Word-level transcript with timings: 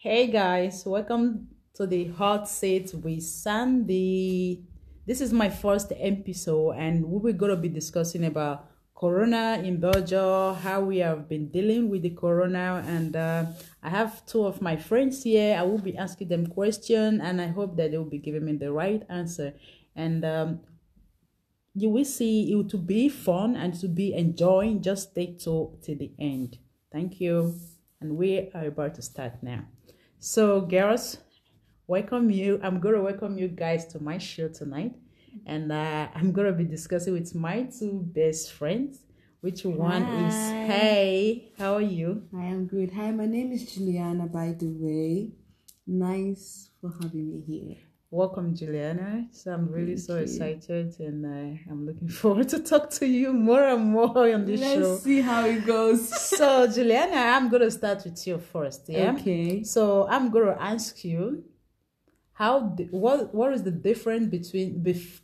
Hey 0.00 0.28
guys, 0.28 0.86
welcome 0.86 1.48
to 1.74 1.84
the 1.84 2.06
hot 2.06 2.48
seat 2.48 2.94
with 2.94 3.20
Sandy. 3.20 4.62
This 5.04 5.20
is 5.20 5.32
my 5.32 5.50
first 5.50 5.92
episode, 5.98 6.74
and 6.78 7.04
we're 7.04 7.32
gonna 7.32 7.56
be 7.56 7.68
discussing 7.68 8.24
about 8.24 8.70
Corona 8.94 9.60
in 9.60 9.80
Belgium, 9.80 10.54
how 10.54 10.82
we 10.82 10.98
have 10.98 11.28
been 11.28 11.48
dealing 11.48 11.90
with 11.90 12.02
the 12.02 12.10
Corona, 12.10 12.80
and 12.86 13.16
uh, 13.16 13.46
I 13.82 13.88
have 13.88 14.24
two 14.24 14.46
of 14.46 14.62
my 14.62 14.76
friends 14.76 15.24
here. 15.24 15.58
I 15.58 15.62
will 15.62 15.82
be 15.82 15.96
asking 15.96 16.28
them 16.28 16.46
questions, 16.46 17.20
and 17.20 17.40
I 17.40 17.48
hope 17.48 17.76
that 17.76 17.90
they 17.90 17.98
will 17.98 18.04
be 18.04 18.18
giving 18.18 18.44
me 18.44 18.52
the 18.52 18.70
right 18.70 19.02
answer. 19.08 19.54
And 19.96 20.24
um, 20.24 20.60
you 21.74 21.88
will 21.88 22.04
see 22.04 22.52
it 22.52 22.68
to 22.68 22.76
be 22.76 23.08
fun 23.08 23.56
and 23.56 23.74
to 23.80 23.88
be 23.88 24.14
enjoying. 24.14 24.80
Just 24.80 25.10
stay 25.10 25.34
to 25.42 25.76
to 25.82 25.96
the 25.96 26.12
end. 26.20 26.58
Thank 26.92 27.20
you, 27.20 27.58
and 28.00 28.16
we 28.16 28.48
are 28.54 28.66
about 28.66 28.94
to 28.94 29.02
start 29.02 29.42
now. 29.42 29.66
So, 30.20 30.62
girls, 30.62 31.18
welcome 31.86 32.28
you. 32.28 32.58
I'm 32.64 32.80
gonna 32.80 33.00
welcome 33.00 33.38
you 33.38 33.46
guys 33.46 33.86
to 33.92 34.02
my 34.02 34.18
show 34.18 34.48
tonight, 34.48 34.96
and 35.46 35.70
uh, 35.70 36.08
I'm 36.12 36.32
gonna 36.32 36.52
be 36.52 36.64
discussing 36.64 37.12
with 37.12 37.36
my 37.36 37.62
two 37.62 38.02
best 38.02 38.52
friends. 38.52 38.98
Which 39.40 39.64
one 39.64 40.02
is 40.02 40.34
Hey? 40.66 41.52
How 41.56 41.74
are 41.74 41.80
you? 41.80 42.24
I 42.36 42.46
am 42.46 42.66
good. 42.66 42.90
Hi, 42.94 43.12
my 43.12 43.26
name 43.26 43.52
is 43.52 43.72
Juliana, 43.72 44.26
by 44.26 44.56
the 44.58 44.66
way. 44.66 45.30
Nice 45.86 46.70
for 46.80 46.92
having 47.00 47.30
me 47.30 47.40
here. 47.46 47.87
Welcome, 48.10 48.54
Juliana. 48.54 49.26
So 49.32 49.52
I'm 49.52 49.68
really 49.70 49.96
Thank 49.96 50.06
so 50.06 50.16
you. 50.16 50.22
excited, 50.22 50.94
and 51.00 51.26
uh, 51.26 51.70
I'm 51.70 51.84
looking 51.84 52.08
forward 52.22 52.48
to 52.50 52.58
talk 52.60 52.88
to 52.92 53.06
you 53.06 53.34
more 53.34 53.62
and 53.68 53.84
more 53.84 54.32
on 54.32 54.46
this 54.46 54.60
Let's 54.60 54.72
show. 54.74 54.96
see 54.96 55.20
how 55.20 55.44
it 55.44 55.66
goes. 55.66 56.08
So, 56.38 56.66
Juliana, 56.68 57.16
I'm 57.16 57.50
gonna 57.50 57.70
start 57.70 58.04
with 58.04 58.26
you 58.26 58.38
first. 58.38 58.88
Yeah. 58.88 59.12
Okay. 59.12 59.62
So 59.62 60.06
I'm 60.08 60.30
gonna 60.30 60.56
ask 60.58 61.04
you, 61.04 61.44
how 62.32 62.60
what 62.90 63.34
what 63.34 63.52
is 63.52 63.62
the 63.62 63.72
difference 63.72 64.28
between 64.30 64.82
bef- 64.82 65.20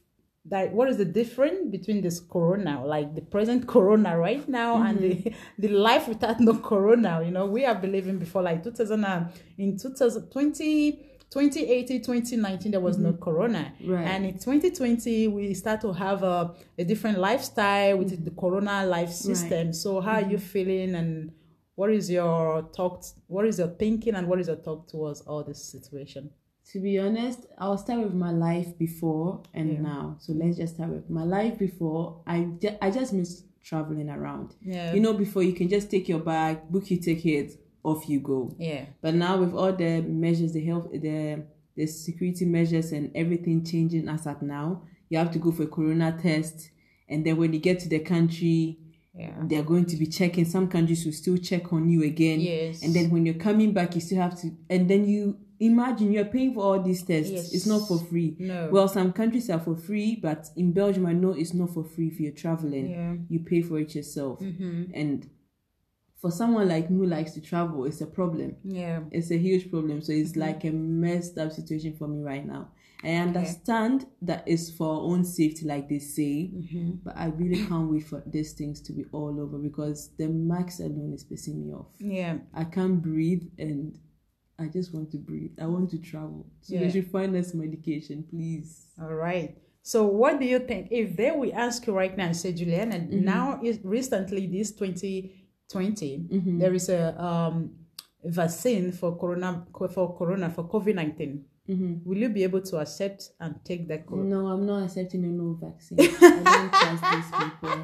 like 0.50 0.72
what 0.72 0.90
is 0.90 0.98
the 0.98 1.06
difference 1.06 1.70
between 1.70 2.02
this 2.02 2.20
corona, 2.20 2.84
like 2.84 3.14
the 3.14 3.22
present 3.22 3.66
corona 3.74 4.18
right 4.18 4.46
now, 4.46 4.82
and 4.82 4.98
the 5.00 5.32
the 5.58 5.68
life 5.68 6.06
without 6.06 6.38
no 6.38 6.54
corona? 6.58 7.22
You 7.24 7.30
know, 7.30 7.46
we 7.46 7.62
have 7.62 7.80
been 7.80 7.92
living 7.92 8.18
before 8.18 8.42
like 8.42 8.62
2000 8.62 9.04
and, 9.06 9.28
in 9.56 9.78
2020. 9.78 11.12
2018 11.34 12.00
2019 12.02 12.70
there 12.70 12.80
was 12.80 12.96
no 12.96 13.10
mm-hmm. 13.12 13.22
corona 13.22 13.72
Right. 13.84 14.06
and 14.06 14.24
in 14.24 14.34
2020 14.38 15.28
we 15.28 15.52
start 15.54 15.80
to 15.80 15.92
have 15.92 16.22
a, 16.22 16.54
a 16.78 16.84
different 16.84 17.18
lifestyle 17.18 17.98
with 17.98 18.24
the 18.24 18.30
corona 18.30 18.86
life 18.86 19.10
system 19.10 19.72
so 19.72 20.00
how 20.00 20.12
are 20.12 20.20
you 20.20 20.36
mm-hmm. 20.36 20.46
feeling 20.54 20.94
and 20.94 21.32
what 21.74 21.90
is 21.90 22.08
your 22.08 22.62
talk 22.76 23.02
what 23.26 23.44
is 23.46 23.58
your 23.58 23.68
thinking 23.68 24.14
and 24.14 24.28
what 24.28 24.38
is 24.38 24.46
your 24.46 24.56
talk 24.56 24.86
towards 24.88 25.22
all 25.22 25.42
this 25.42 25.60
situation 25.74 26.30
To 26.72 26.80
be 26.80 26.98
honest, 26.98 27.40
I'll 27.58 27.76
start 27.76 28.00
with 28.06 28.14
my 28.14 28.32
life 28.48 28.70
before 28.78 29.42
and 29.52 29.68
Yeah. 29.72 29.80
now. 29.92 30.04
So 30.18 30.32
let's 30.32 30.56
just 30.56 30.74
start 30.76 30.90
with 30.96 31.08
my 31.10 31.24
life 31.36 31.58
before. 31.58 32.22
I, 32.26 32.38
ju- 32.62 32.78
I 32.80 32.88
just 32.90 33.12
miss 33.12 33.44
traveling 33.62 34.08
around. 34.08 34.48
yeah 34.62 34.94
You 34.94 35.00
know, 35.04 35.12
before 35.24 35.42
you 35.48 35.52
can 35.60 35.68
just 35.68 35.86
take 35.90 36.06
your 36.12 36.20
bag, 36.32 36.54
book 36.72 36.90
your 36.90 37.00
ticket, 37.08 37.48
off 37.84 38.08
you 38.08 38.18
go. 38.20 38.54
yeah 38.58 38.86
But 39.00 39.14
now 39.14 39.36
with 39.38 39.54
all 39.54 39.72
the 39.72 40.00
measures, 40.02 40.52
the 40.52 40.64
health, 40.64 40.88
the 40.90 41.44
the 41.76 41.86
security 41.86 42.44
measures 42.44 42.92
and 42.92 43.10
everything 43.14 43.64
changing 43.64 44.08
as 44.08 44.26
at 44.26 44.42
now, 44.42 44.82
you 45.08 45.18
have 45.18 45.30
to 45.32 45.38
go 45.38 45.52
for 45.52 45.64
a 45.64 45.66
corona 45.66 46.16
test, 46.20 46.70
and 47.08 47.24
then 47.24 47.36
when 47.36 47.52
you 47.52 47.60
get 47.60 47.78
to 47.80 47.88
the 47.88 48.00
country, 48.00 48.78
yeah 49.14 49.34
they're 49.44 49.62
going 49.62 49.84
to 49.86 49.96
be 49.96 50.06
checking. 50.06 50.44
Some 50.44 50.68
countries 50.68 51.04
will 51.04 51.12
still 51.12 51.36
check 51.36 51.72
on 51.72 51.88
you 51.88 52.02
again, 52.02 52.40
yes 52.40 52.82
and 52.82 52.94
then 52.94 53.10
when 53.10 53.26
you're 53.26 53.34
coming 53.34 53.72
back, 53.72 53.94
you 53.94 54.00
still 54.00 54.20
have 54.20 54.40
to. 54.40 54.50
And 54.70 54.88
then 54.88 55.06
you 55.06 55.38
imagine 55.60 56.12
you're 56.12 56.24
paying 56.24 56.54
for 56.54 56.62
all 56.64 56.82
these 56.82 57.02
tests. 57.02 57.30
Yes. 57.30 57.54
It's 57.54 57.66
not 57.66 57.86
for 57.86 57.98
free. 57.98 58.36
no 58.38 58.68
Well, 58.72 58.88
some 58.88 59.12
countries 59.12 59.50
are 59.50 59.60
for 59.60 59.76
free, 59.76 60.16
but 60.16 60.48
in 60.56 60.72
Belgium, 60.72 61.06
I 61.06 61.12
know 61.12 61.30
it's 61.30 61.54
not 61.54 61.70
for 61.70 61.84
free 61.84 62.08
if 62.08 62.18
you're 62.20 62.32
traveling. 62.32 62.90
yeah 62.90 63.14
You 63.28 63.40
pay 63.40 63.62
for 63.62 63.78
it 63.78 63.94
yourself, 63.94 64.40
mm-hmm. 64.40 64.84
and 64.94 65.28
for 66.24 66.30
someone 66.40 66.66
like 66.74 66.86
me 66.90 66.96
who 67.00 67.06
likes 67.16 67.32
to 67.36 67.40
travel, 67.50 67.84
it's 67.88 68.00
a 68.08 68.10
problem 68.20 68.50
yeah 68.82 69.00
it's 69.18 69.30
a 69.30 69.40
huge 69.46 69.64
problem. 69.74 69.96
So 70.00 70.12
Mm-hmm. 70.12 70.22
it's 70.22 70.36
like 70.46 70.60
a 70.64 70.72
messed 71.04 71.36
up 71.42 71.50
situation 71.60 71.92
for 71.98 72.08
me 72.14 72.20
right 72.32 72.46
now. 72.54 72.62
I 73.10 73.10
understand 73.28 74.06
that 74.28 74.40
it's 74.52 74.70
for 74.76 74.86
our 74.94 75.02
own 75.10 75.22
safety, 75.38 75.64
like 75.72 75.86
they 75.90 75.98
say, 76.16 76.34
mm-hmm. 76.60 76.90
but 77.04 77.14
I 77.24 77.26
really 77.40 77.60
can't 77.68 77.88
wait 77.92 78.04
for 78.10 78.22
these 78.34 78.52
things 78.60 78.76
to 78.86 78.90
be 78.98 79.04
all 79.12 79.34
over 79.44 79.58
because 79.68 79.98
the 80.20 80.28
max 80.28 80.80
alone 80.80 81.12
is 81.18 81.24
pissing 81.30 81.56
me 81.62 81.68
off. 81.78 81.88
yeah 82.18 82.34
I 82.62 82.64
can't 82.76 82.98
breathe 83.10 83.44
and 83.58 83.98
I 84.58 84.66
just 84.78 84.94
want 84.94 85.08
to 85.14 85.18
breathe. 85.18 85.52
I 85.60 85.66
want 85.74 85.90
to 85.94 85.98
travel. 86.10 86.40
So 86.62 86.70
Yeah. 86.74 86.80
they 86.82 86.90
should 86.94 87.10
find 87.16 87.30
us 87.40 87.48
medication, 87.64 88.18
please. 88.32 88.70
all 89.04 89.16
right 89.28 89.52
so 89.92 89.98
what 90.20 90.34
do 90.40 90.46
you 90.54 90.60
think 90.70 90.82
if 91.02 91.06
they 91.20 91.30
will 91.38 91.52
ask 91.66 91.78
you 91.86 91.92
right 92.02 92.14
now 92.20 92.26
and 92.30 92.36
say 92.42 92.50
juliana 92.60 92.96
Mm-hmm. 93.00 93.24
now 93.36 93.46
is 93.68 93.76
recently 93.98 94.42
this 94.56 94.70
2020 95.74 96.28
Mhm. 96.30 96.58
there 96.60 96.74
is 96.74 96.88
a 96.88 97.00
um 97.22 97.70
vaccine 98.24 98.92
for 98.92 99.16
corona 99.18 99.66
for 99.94 100.16
corona 100.16 100.48
for 100.50 100.64
covid-19 100.68 101.38
hmm 101.66 101.94
will 102.04 102.18
you 102.18 102.28
be 102.28 102.42
able 102.44 102.60
to 102.60 102.78
accept 102.78 103.30
and 103.40 103.54
take 103.64 103.88
that 103.88 104.06
corona 104.06 104.28
No, 104.28 104.46
I'm 104.48 104.64
not 104.66 104.82
accepting 104.84 105.24
a 105.24 105.28
no 105.28 105.54
vaccine. 105.60 105.98
I 106.00 106.42
don't 106.44 106.72
trust 106.72 107.02
these 107.12 107.30
people. 107.40 107.76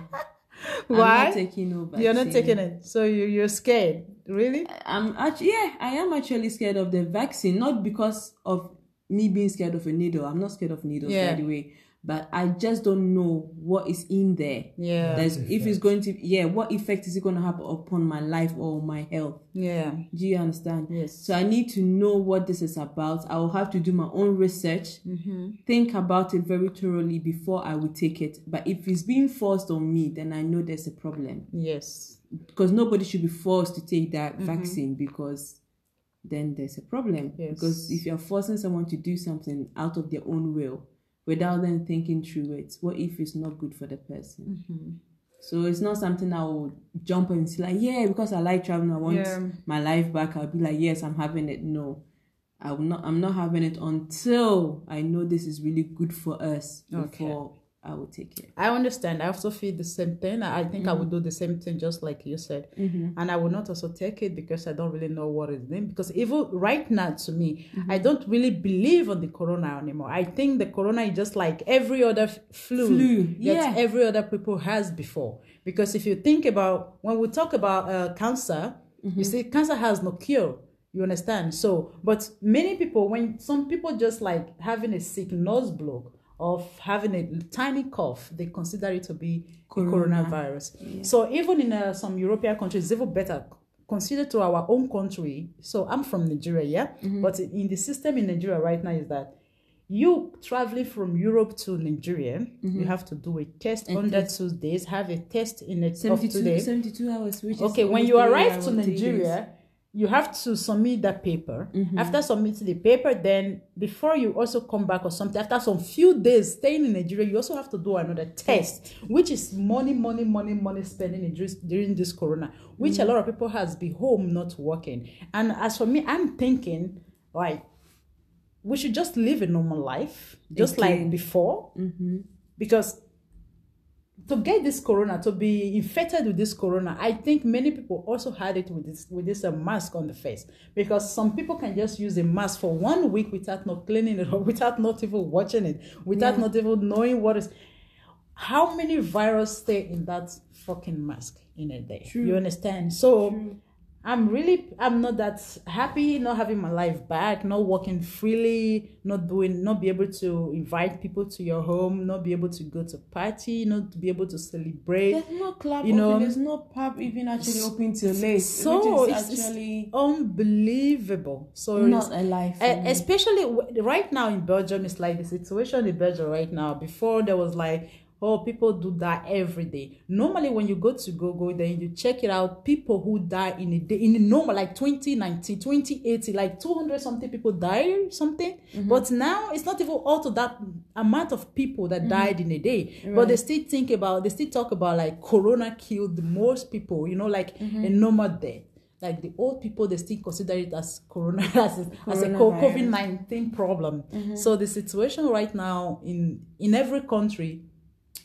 I'm 0.91 0.97
Why? 0.99 1.25
not 1.25 1.33
taking 1.35 1.71
no 1.71 1.85
vaccine. 1.85 2.03
You're 2.05 2.15
not 2.25 2.31
taking 2.33 2.59
it, 2.59 2.85
so 2.85 3.05
you 3.05 3.25
you're 3.25 3.49
scared, 3.49 4.05
really? 4.27 4.67
I'm 4.85 5.15
actually 5.17 5.49
yeah, 5.57 5.69
I 5.81 5.91
am 6.03 6.13
actually 6.13 6.51
scared 6.51 6.77
of 6.77 6.91
the 6.93 7.03
vaccine, 7.05 7.59
not 7.59 7.83
because 7.83 8.35
of 8.45 8.61
me 9.09 9.29
being 9.29 9.49
scared 9.49 9.75
of 9.75 9.87
a 9.87 9.93
needle. 9.93 10.25
I'm 10.27 10.39
not 10.41 10.53
scared 10.53 10.73
of 10.73 10.85
needles 10.85 11.13
Yeah. 11.13 11.31
by 11.35 11.41
the 11.41 11.47
way, 11.49 11.73
but 12.03 12.31
I 12.33 12.47
just 12.49 12.83
don't 12.85 13.13
know 13.13 13.51
what 13.57 13.87
is 13.87 14.07
in 14.09 14.35
there. 14.35 14.65
Yeah, 14.79 15.17
There's, 15.17 15.37
if 15.37 15.67
it's 15.67 15.79
going 15.79 16.01
to 16.03 16.27
yeah, 16.27 16.47
what 16.47 16.73
effect 16.73 17.07
is 17.07 17.15
it 17.17 17.23
going 17.23 17.35
to 17.35 17.43
have 17.43 17.61
upon 17.61 18.05
my 18.05 18.21
life 18.21 18.53
or 18.57 18.81
my 18.81 19.07
health? 19.13 19.41
yeah, 19.53 19.91
Do 20.15 20.27
you 20.27 20.39
understand? 20.39 20.87
yes. 20.91 21.13
So 21.27 21.35
I 21.35 21.43
need 21.43 21.69
to 21.75 21.83
know 21.83 22.17
what 22.17 22.47
this 22.47 22.63
is 22.63 22.79
about. 22.79 23.31
I 23.31 23.37
will 23.37 23.51
have 23.53 23.71
to 23.73 23.81
do 23.81 23.93
my 23.93 24.09
own 24.13 24.37
research, 24.37 25.03
Mm-hmm. 25.07 25.51
think 25.67 25.93
about 25.95 26.33
it 26.33 26.43
very 26.43 26.69
thoroughly 26.71 27.19
before 27.19 27.65
I 27.67 27.75
will 27.75 27.93
take 27.93 28.23
it. 28.23 28.39
But 28.47 28.67
if 28.67 28.89
it's 28.89 29.03
being 29.03 29.29
forced 29.29 29.71
on 29.71 29.93
me, 29.93 30.09
then 30.09 30.33
I 30.33 30.41
know 30.43 30.63
there's 30.63 30.87
a 30.87 30.93
problem 30.93 31.49
Yes, 31.53 32.17
because 32.47 32.73
nobody 32.73 33.05
should 33.05 33.23
be 33.23 33.29
forced 33.29 33.75
to 33.75 33.85
take 33.85 34.13
that 34.13 34.37
Mm-hmm. 34.37 34.47
vaccine 34.47 34.95
because 34.95 35.57
then 36.25 36.55
there's 36.55 36.79
a 36.79 36.83
problem. 36.83 37.33
Yes. 37.37 37.51
Because 37.51 37.91
if 37.91 38.07
you're 38.07 38.19
forcing 38.19 38.57
someone 38.57 38.87
to 38.87 38.97
do 38.97 39.17
something 39.17 39.69
out 39.77 39.97
of 39.97 40.11
their 40.11 40.23
own 40.27 40.55
will 40.55 40.87
without 41.31 41.63
them 41.63 41.87
thinking 41.87 42.21
through 42.29 42.51
it, 42.61 42.75
what 42.81 42.97
if 43.07 43.21
it's 43.21 43.37
not 43.37 43.59
good 43.63 43.75
for 43.79 43.87
the 43.87 43.97
person? 43.97 44.45
Mm-hmm. 44.51 44.91
So 45.49 45.55
it's 45.71 45.81
not 45.81 45.97
something 45.97 46.33
I 46.33 46.43
will 46.43 46.73
jump 47.11 47.31
and 47.31 47.49
say 47.49 47.63
like, 47.63 47.77
yeah, 47.79 48.05
because 48.07 48.33
I 48.33 48.41
like 48.41 48.65
traveling, 48.65 48.93
I 48.93 48.97
want 48.99 49.17
Yeah. 49.17 49.39
my 49.65 49.81
life 49.81 50.13
back. 50.13 50.37
I'll 50.37 50.49
be 50.49 50.59
like, 50.59 50.79
yes, 50.79 51.03
I'm 51.03 51.17
having 51.17 51.49
it. 51.49 51.63
No. 51.63 52.03
I 52.61 52.73
will 52.73 52.85
not 52.93 53.03
I'm 53.05 53.21
not 53.21 53.35
having 53.35 53.63
it 53.63 53.79
until 53.79 54.83
I 54.89 55.01
know 55.03 55.25
this 55.25 55.47
is 55.47 55.63
really 55.63 55.83
good 55.85 56.13
for 56.15 56.35
us 56.43 56.85
Okay. 56.93 57.25
before 57.25 57.53
I 57.83 57.95
will 57.95 58.09
take 58.09 58.39
it. 58.39 58.53
I 58.59 58.69
understand. 58.69 59.23
I 59.23 59.29
also 59.29 59.51
feel 59.51 59.75
the 59.75 59.85
same 59.85 60.19
thing. 60.19 60.43
I 60.43 60.65
think 60.65 60.87
I 60.87 60.93
would 60.93 61.09
mm-hmm. 61.09 61.17
do 61.17 61.21
the 61.21 61.31
same 61.31 61.59
thing, 61.59 61.79
just 61.79 62.03
like 62.03 62.27
you 62.27 62.37
said. 62.37 62.69
Mm-hmm. 62.77 63.19
And 63.19 63.31
I 63.31 63.37
will 63.37 63.49
not 63.49 63.71
also 63.71 63.89
take 63.89 64.21
it 64.21 64.37
because 64.37 64.67
I 64.67 64.75
don't 64.75 64.93
really 64.93 65.09
know 65.09 65.29
what 65.29 65.49
is 65.49 65.71
in. 65.71 65.89
Because 65.89 66.13
even 66.13 66.49
right 66.53 66.91
now, 66.91 67.13
to 67.13 67.33
me, 67.33 67.71
I 67.89 67.95
mm-hmm. 67.95 68.03
don't 68.03 68.29
really 68.29 68.51
believe 68.51 69.09
on 69.09 69.23
the 69.23 69.29
corona 69.29 69.79
anymore. 69.79 70.11
I 70.11 70.25
think 70.25 70.59
the 70.59 70.67
corona 70.67 71.03
is 71.03 71.17
just 71.17 71.37
like 71.37 71.63
every 71.67 72.05
other 72.05 72.29
flu, 72.53 72.87
Flu, 72.87 73.23
that 73.23 73.35
yeah. 73.39 73.75
every 73.75 74.05
other 74.05 74.25
people 74.25 74.59
has 74.59 74.91
before. 74.91 75.41
Because 75.65 75.95
if 75.95 76.05
you 76.05 76.17
think 76.17 76.45
about 76.45 76.99
when 77.01 77.19
we 77.19 77.29
talk 77.29 77.55
about 77.55 77.89
uh, 77.89 78.13
cancer, 78.13 78.75
you 79.03 79.25
see, 79.25 79.43
cancer 79.45 79.75
has 79.75 80.03
no 80.03 80.13
cure. 80.13 80.59
You 80.93 81.03
understand? 81.05 81.55
So, 81.55 81.93
but 82.05 82.29
many 82.43 82.77
people, 82.77 83.09
when 83.09 83.39
some 83.39 83.69
people 83.69 83.97
just 83.97 84.21
like 84.21 84.61
having 84.61 84.93
a 84.93 85.01
sick 85.01 85.33
nose 85.33 85.71
block 85.71 86.13
of 86.41 86.67
having 86.79 87.15
a 87.15 87.23
tiny 87.51 87.85
cough, 87.85 88.31
they 88.35 88.47
consider 88.47 88.89
it 88.93 89.03
to 89.05 89.15
be 89.15 89.45
Corona. 89.69 90.25
coronavirus. 90.25 91.05
So 91.07 91.31
even 91.31 91.61
in 91.61 91.73
uh, 91.73 91.93
some 91.93 92.19
European 92.19 92.57
countries, 92.57 92.85
it's 92.85 92.93
even 92.93 93.13
better. 93.13 93.45
Consider 93.89 94.25
to 94.27 94.41
our 94.41 94.65
own 94.69 94.89
country. 94.89 95.51
So 95.61 95.87
I'm 95.89 96.03
from 96.05 96.27
Nigeria, 96.29 96.65
yeah. 96.65 96.87
But 97.21 97.39
in 97.41 97.69
the 97.69 97.77
system 97.77 98.19
in 98.19 98.27
Nigeria 98.27 98.59
right 98.61 98.83
now 98.83 98.93
is 98.93 99.09
that 99.09 99.35
you 99.89 100.33
traveling 100.41 100.85
from 100.85 101.17
Europe 101.17 101.57
to 101.59 101.77
Nigeria, 101.77 102.47
you 102.63 102.85
have 102.85 103.05
to 103.07 103.17
do 103.17 103.39
a 103.39 103.45
test 103.45 103.89
A 103.89 103.97
under 103.99 104.23
test. 104.23 104.39
two 104.39 104.51
days. 104.51 104.85
Have 104.85 105.11
a 105.11 105.19
test 105.19 105.63
in 105.63 105.83
it 105.83 105.93
of 105.93 105.99
72, 105.99 106.33
two 106.39 106.45
days. 106.45 106.65
72 106.65 107.11
hours, 107.11 107.43
which 107.43 107.57
is 107.57 107.63
Okay, 107.63 107.85
when 107.85 108.07
you 108.07 108.17
arrive 108.19 108.63
to. 108.65 108.71
Nigeria, 108.71 109.49
you 109.93 110.07
have 110.07 110.31
to 110.45 110.57
submit 110.57 111.03
that 111.03 111.23
paper. 111.25 111.69
Mm-hmm. 111.75 111.99
After 111.99 112.23
submitting 112.23 112.65
the 112.67 112.75
paper, 112.75 113.13
then 113.13 113.61
before 113.77 114.17
you 114.17 114.33
also 114.33 114.61
come 114.61 114.87
back 114.87 115.05
or 115.05 115.11
something, 115.11 115.41
after 115.41 115.59
some 115.59 115.81
few 115.81 116.21
days 116.21 116.53
staying 116.53 116.85
in 116.85 116.93
Nigeria, 116.93 117.27
you 117.27 117.37
also 117.37 117.57
have 117.57 117.69
to 117.71 117.79
do 117.79 117.97
another 117.97 118.27
test, 118.27 118.95
which 119.09 119.31
is 119.33 119.53
money, 119.53 119.93
money, 119.93 120.23
money, 120.25 120.55
money 120.55 120.85
spending 120.85 121.25
in 121.25 121.35
during 121.67 121.95
this 121.97 122.13
corona, 122.13 122.53
which 122.77 122.93
Mm-hmm. 122.95 123.03
a 123.03 123.05
lot 123.07 123.17
of 123.19 123.27
people 123.27 123.49
has 123.49 123.75
been 123.75 123.95
home 123.95 124.33
not 124.33 124.55
working. 124.59 125.09
And 125.35 125.51
as 125.53 125.77
for 125.79 125.87
me, 125.87 126.05
I'm 126.07 126.37
thinking 126.37 127.01
like 127.35 127.65
we 128.63 128.77
should 128.77 128.95
just 128.95 129.17
live 129.17 129.43
a 129.43 129.47
normal 129.47 129.79
life, 129.79 130.37
just 130.53 130.79
like 130.79 131.11
before, 131.11 131.73
Mm-hmm. 131.77 132.19
because 132.59 133.01
to 134.31 134.37
get 134.37 134.59
this 134.63 134.79
corona 134.89 135.15
to 135.27 135.31
be 135.45 135.53
infected 135.77 136.23
with 136.29 136.37
this 136.43 136.53
corona 136.63 136.93
i 137.01 137.11
think 137.25 137.45
many 137.45 137.71
people 137.79 137.99
also 138.07 138.31
had 138.43 138.55
it 138.57 138.69
with 138.71 138.85
this 138.89 139.07
with 139.11 139.27
this 139.31 139.45
uh, 139.45 139.51
mask 139.51 139.95
on 140.01 140.07
the 140.07 140.15
face 140.15 140.43
because 140.75 141.03
some 141.19 141.35
people 141.37 141.57
can 141.63 141.73
just 141.83 141.99
use 142.07 142.17
a 142.19 142.25
mask 142.39 142.61
for 142.61 142.73
one 142.91 143.11
week 143.15 143.29
without 143.33 143.67
not 143.67 143.87
cleaning 143.87 144.19
it 144.23 144.29
or 144.33 144.41
without 144.51 144.81
not 144.87 145.03
even 145.03 145.23
watching 145.31 145.65
it 145.67 145.79
without 146.05 146.35
Yeah. 146.35 146.41
not 146.45 146.57
even 146.57 146.89
knowing 146.89 147.21
what 147.25 147.37
is 147.37 147.49
how 148.35 148.75
many 148.75 148.97
virus 148.99 149.59
stay 149.59 149.81
in 149.95 150.05
that 150.07 150.31
fucking 150.67 150.99
mask 151.07 151.33
in 151.57 151.71
a 151.73 151.81
day 151.81 152.03
True. 152.11 152.25
you 152.27 152.37
understand 152.37 152.93
so 152.93 153.31
True. 153.31 153.57
I'm 154.03 154.29
really 154.31 154.67
i'm 154.79 155.03
not 155.03 155.17
that 155.19 155.39
happy 155.67 156.19
not 156.19 156.37
having 156.37 156.59
my 156.59 156.71
life 156.71 157.07
back 157.07 157.45
not 157.45 157.65
working 157.67 158.01
freely 158.01 158.91
not 159.05 159.29
doing 159.29 159.63
not 159.63 159.79
be 159.81 159.89
able 159.89 160.07
to 160.07 160.51
invite 160.55 161.03
people 161.03 161.25
to 161.27 161.43
your 161.43 161.61
home 161.63 162.07
not 162.07 162.25
be 162.25 162.33
able 162.33 162.49
to 162.49 162.63
go 162.65 162.83
to 162.83 162.97
party 163.11 163.65
not 163.67 163.99
be 164.01 164.09
able 164.09 164.27
to 164.27 164.39
celebrate 164.39 165.13
There's 165.13 165.31
no 165.39 165.53
club 165.53 165.85
You 165.85 165.93
you 165.93 165.97
know, 165.99 166.11
open. 166.13 166.23
There's 166.23 166.37
no 166.39 166.59
pub 166.59 167.01
even 167.01 167.29
actually 167.29 167.61
open 167.61 167.93
till 167.93 168.15
late, 168.15 168.41
so 168.41 169.03
which 169.05 169.15
it's, 169.15 169.23
is 169.29 169.33
it's 169.33 169.41
actually 169.47 169.91
unbelievable 169.93 171.51
so 171.55 171.77
it's- 171.87 172.09
not 172.09 172.13
a 172.19 172.23
life. 172.23 172.57
especially 172.61 173.45
right 173.83 174.11
now 174.13 174.29
in 174.29 174.41
Belgium, 174.41 174.85
it's 174.85 174.99
like 174.99 175.19
the 175.19 175.25
situation 175.25 175.87
in 175.87 175.97
Belgium 175.99 176.29
right 176.31 176.53
now. 176.53 176.75
Before 176.75 177.23
there 177.23 177.37
was 177.37 177.55
like, 177.55 177.91
oh, 178.23 178.39
people 178.39 178.73
do 178.75 178.95
that 178.99 179.25
every 179.27 179.65
day. 179.65 180.03
Normally, 180.07 180.51
when 180.51 180.69
you 180.69 180.77
go 180.77 180.93
to 180.93 181.11
Google, 181.13 181.55
then 181.55 181.81
you 181.81 181.91
check 181.91 182.23
it 182.23 182.31
out. 182.31 182.65
People 182.65 183.01
who 183.01 183.19
die 183.21 183.55
in 183.59 183.73
a 183.73 183.79
day, 183.79 183.97
in 183.97 184.15
a 184.17 184.19
normal 184.19 184.55
like 184.55 184.75
2019, 184.75 185.59
2080, 185.59 186.33
like 186.35 186.61
200 186.61 187.01
something 187.01 187.31
people 187.31 187.53
die 187.53 188.09
something. 188.11 188.59
Mm-hmm. 188.75 188.89
But 188.89 189.11
now 189.11 189.51
it's 189.53 189.65
not 189.65 189.81
even 189.81 189.95
all 189.95 190.23
to 190.23 190.31
that 190.31 190.59
amount 190.95 191.33
of 191.33 191.55
people 191.55 191.89
that 191.89 192.03
mm-hmm. 192.03 192.11
died 192.11 192.41
in 192.41 192.53
a 192.53 192.59
day. 192.59 193.03
But 193.15 193.29
they 193.29 193.37
still 193.37 193.65
think 193.65 193.91
about, 193.91 194.25
they 194.25 194.31
still 194.31 194.51
talk 194.51 194.73
about 194.73 194.99
like 194.99 195.23
Corona 195.23 195.75
killed 195.79 196.23
most 196.23 196.71
people. 196.71 197.09
You 197.09 197.17
know, 197.17 197.27
like 197.27 197.59
mm-hmm. 197.59 197.85
a 197.85 197.89
normal 197.89 198.29
death 198.29 198.63
like 199.03 199.23
the 199.23 199.33
old 199.39 199.63
people 199.63 199.89
they 199.89 199.97
still 199.97 200.19
consider 200.23 200.53
it 200.53 200.73
as 200.75 201.01
corona 201.09 201.43
as, 201.55 201.79
a- 201.79 201.91
as 202.07 202.23
a 202.23 202.29
covid-19 202.29 203.55
problem 203.55 204.05
so 204.37 204.57
the 204.57 204.67
situation 204.67 205.27
right 205.27 205.55
now 205.55 206.01
in 206.05 206.45
in 206.59 206.75
every 206.75 207.01
country 207.01 207.63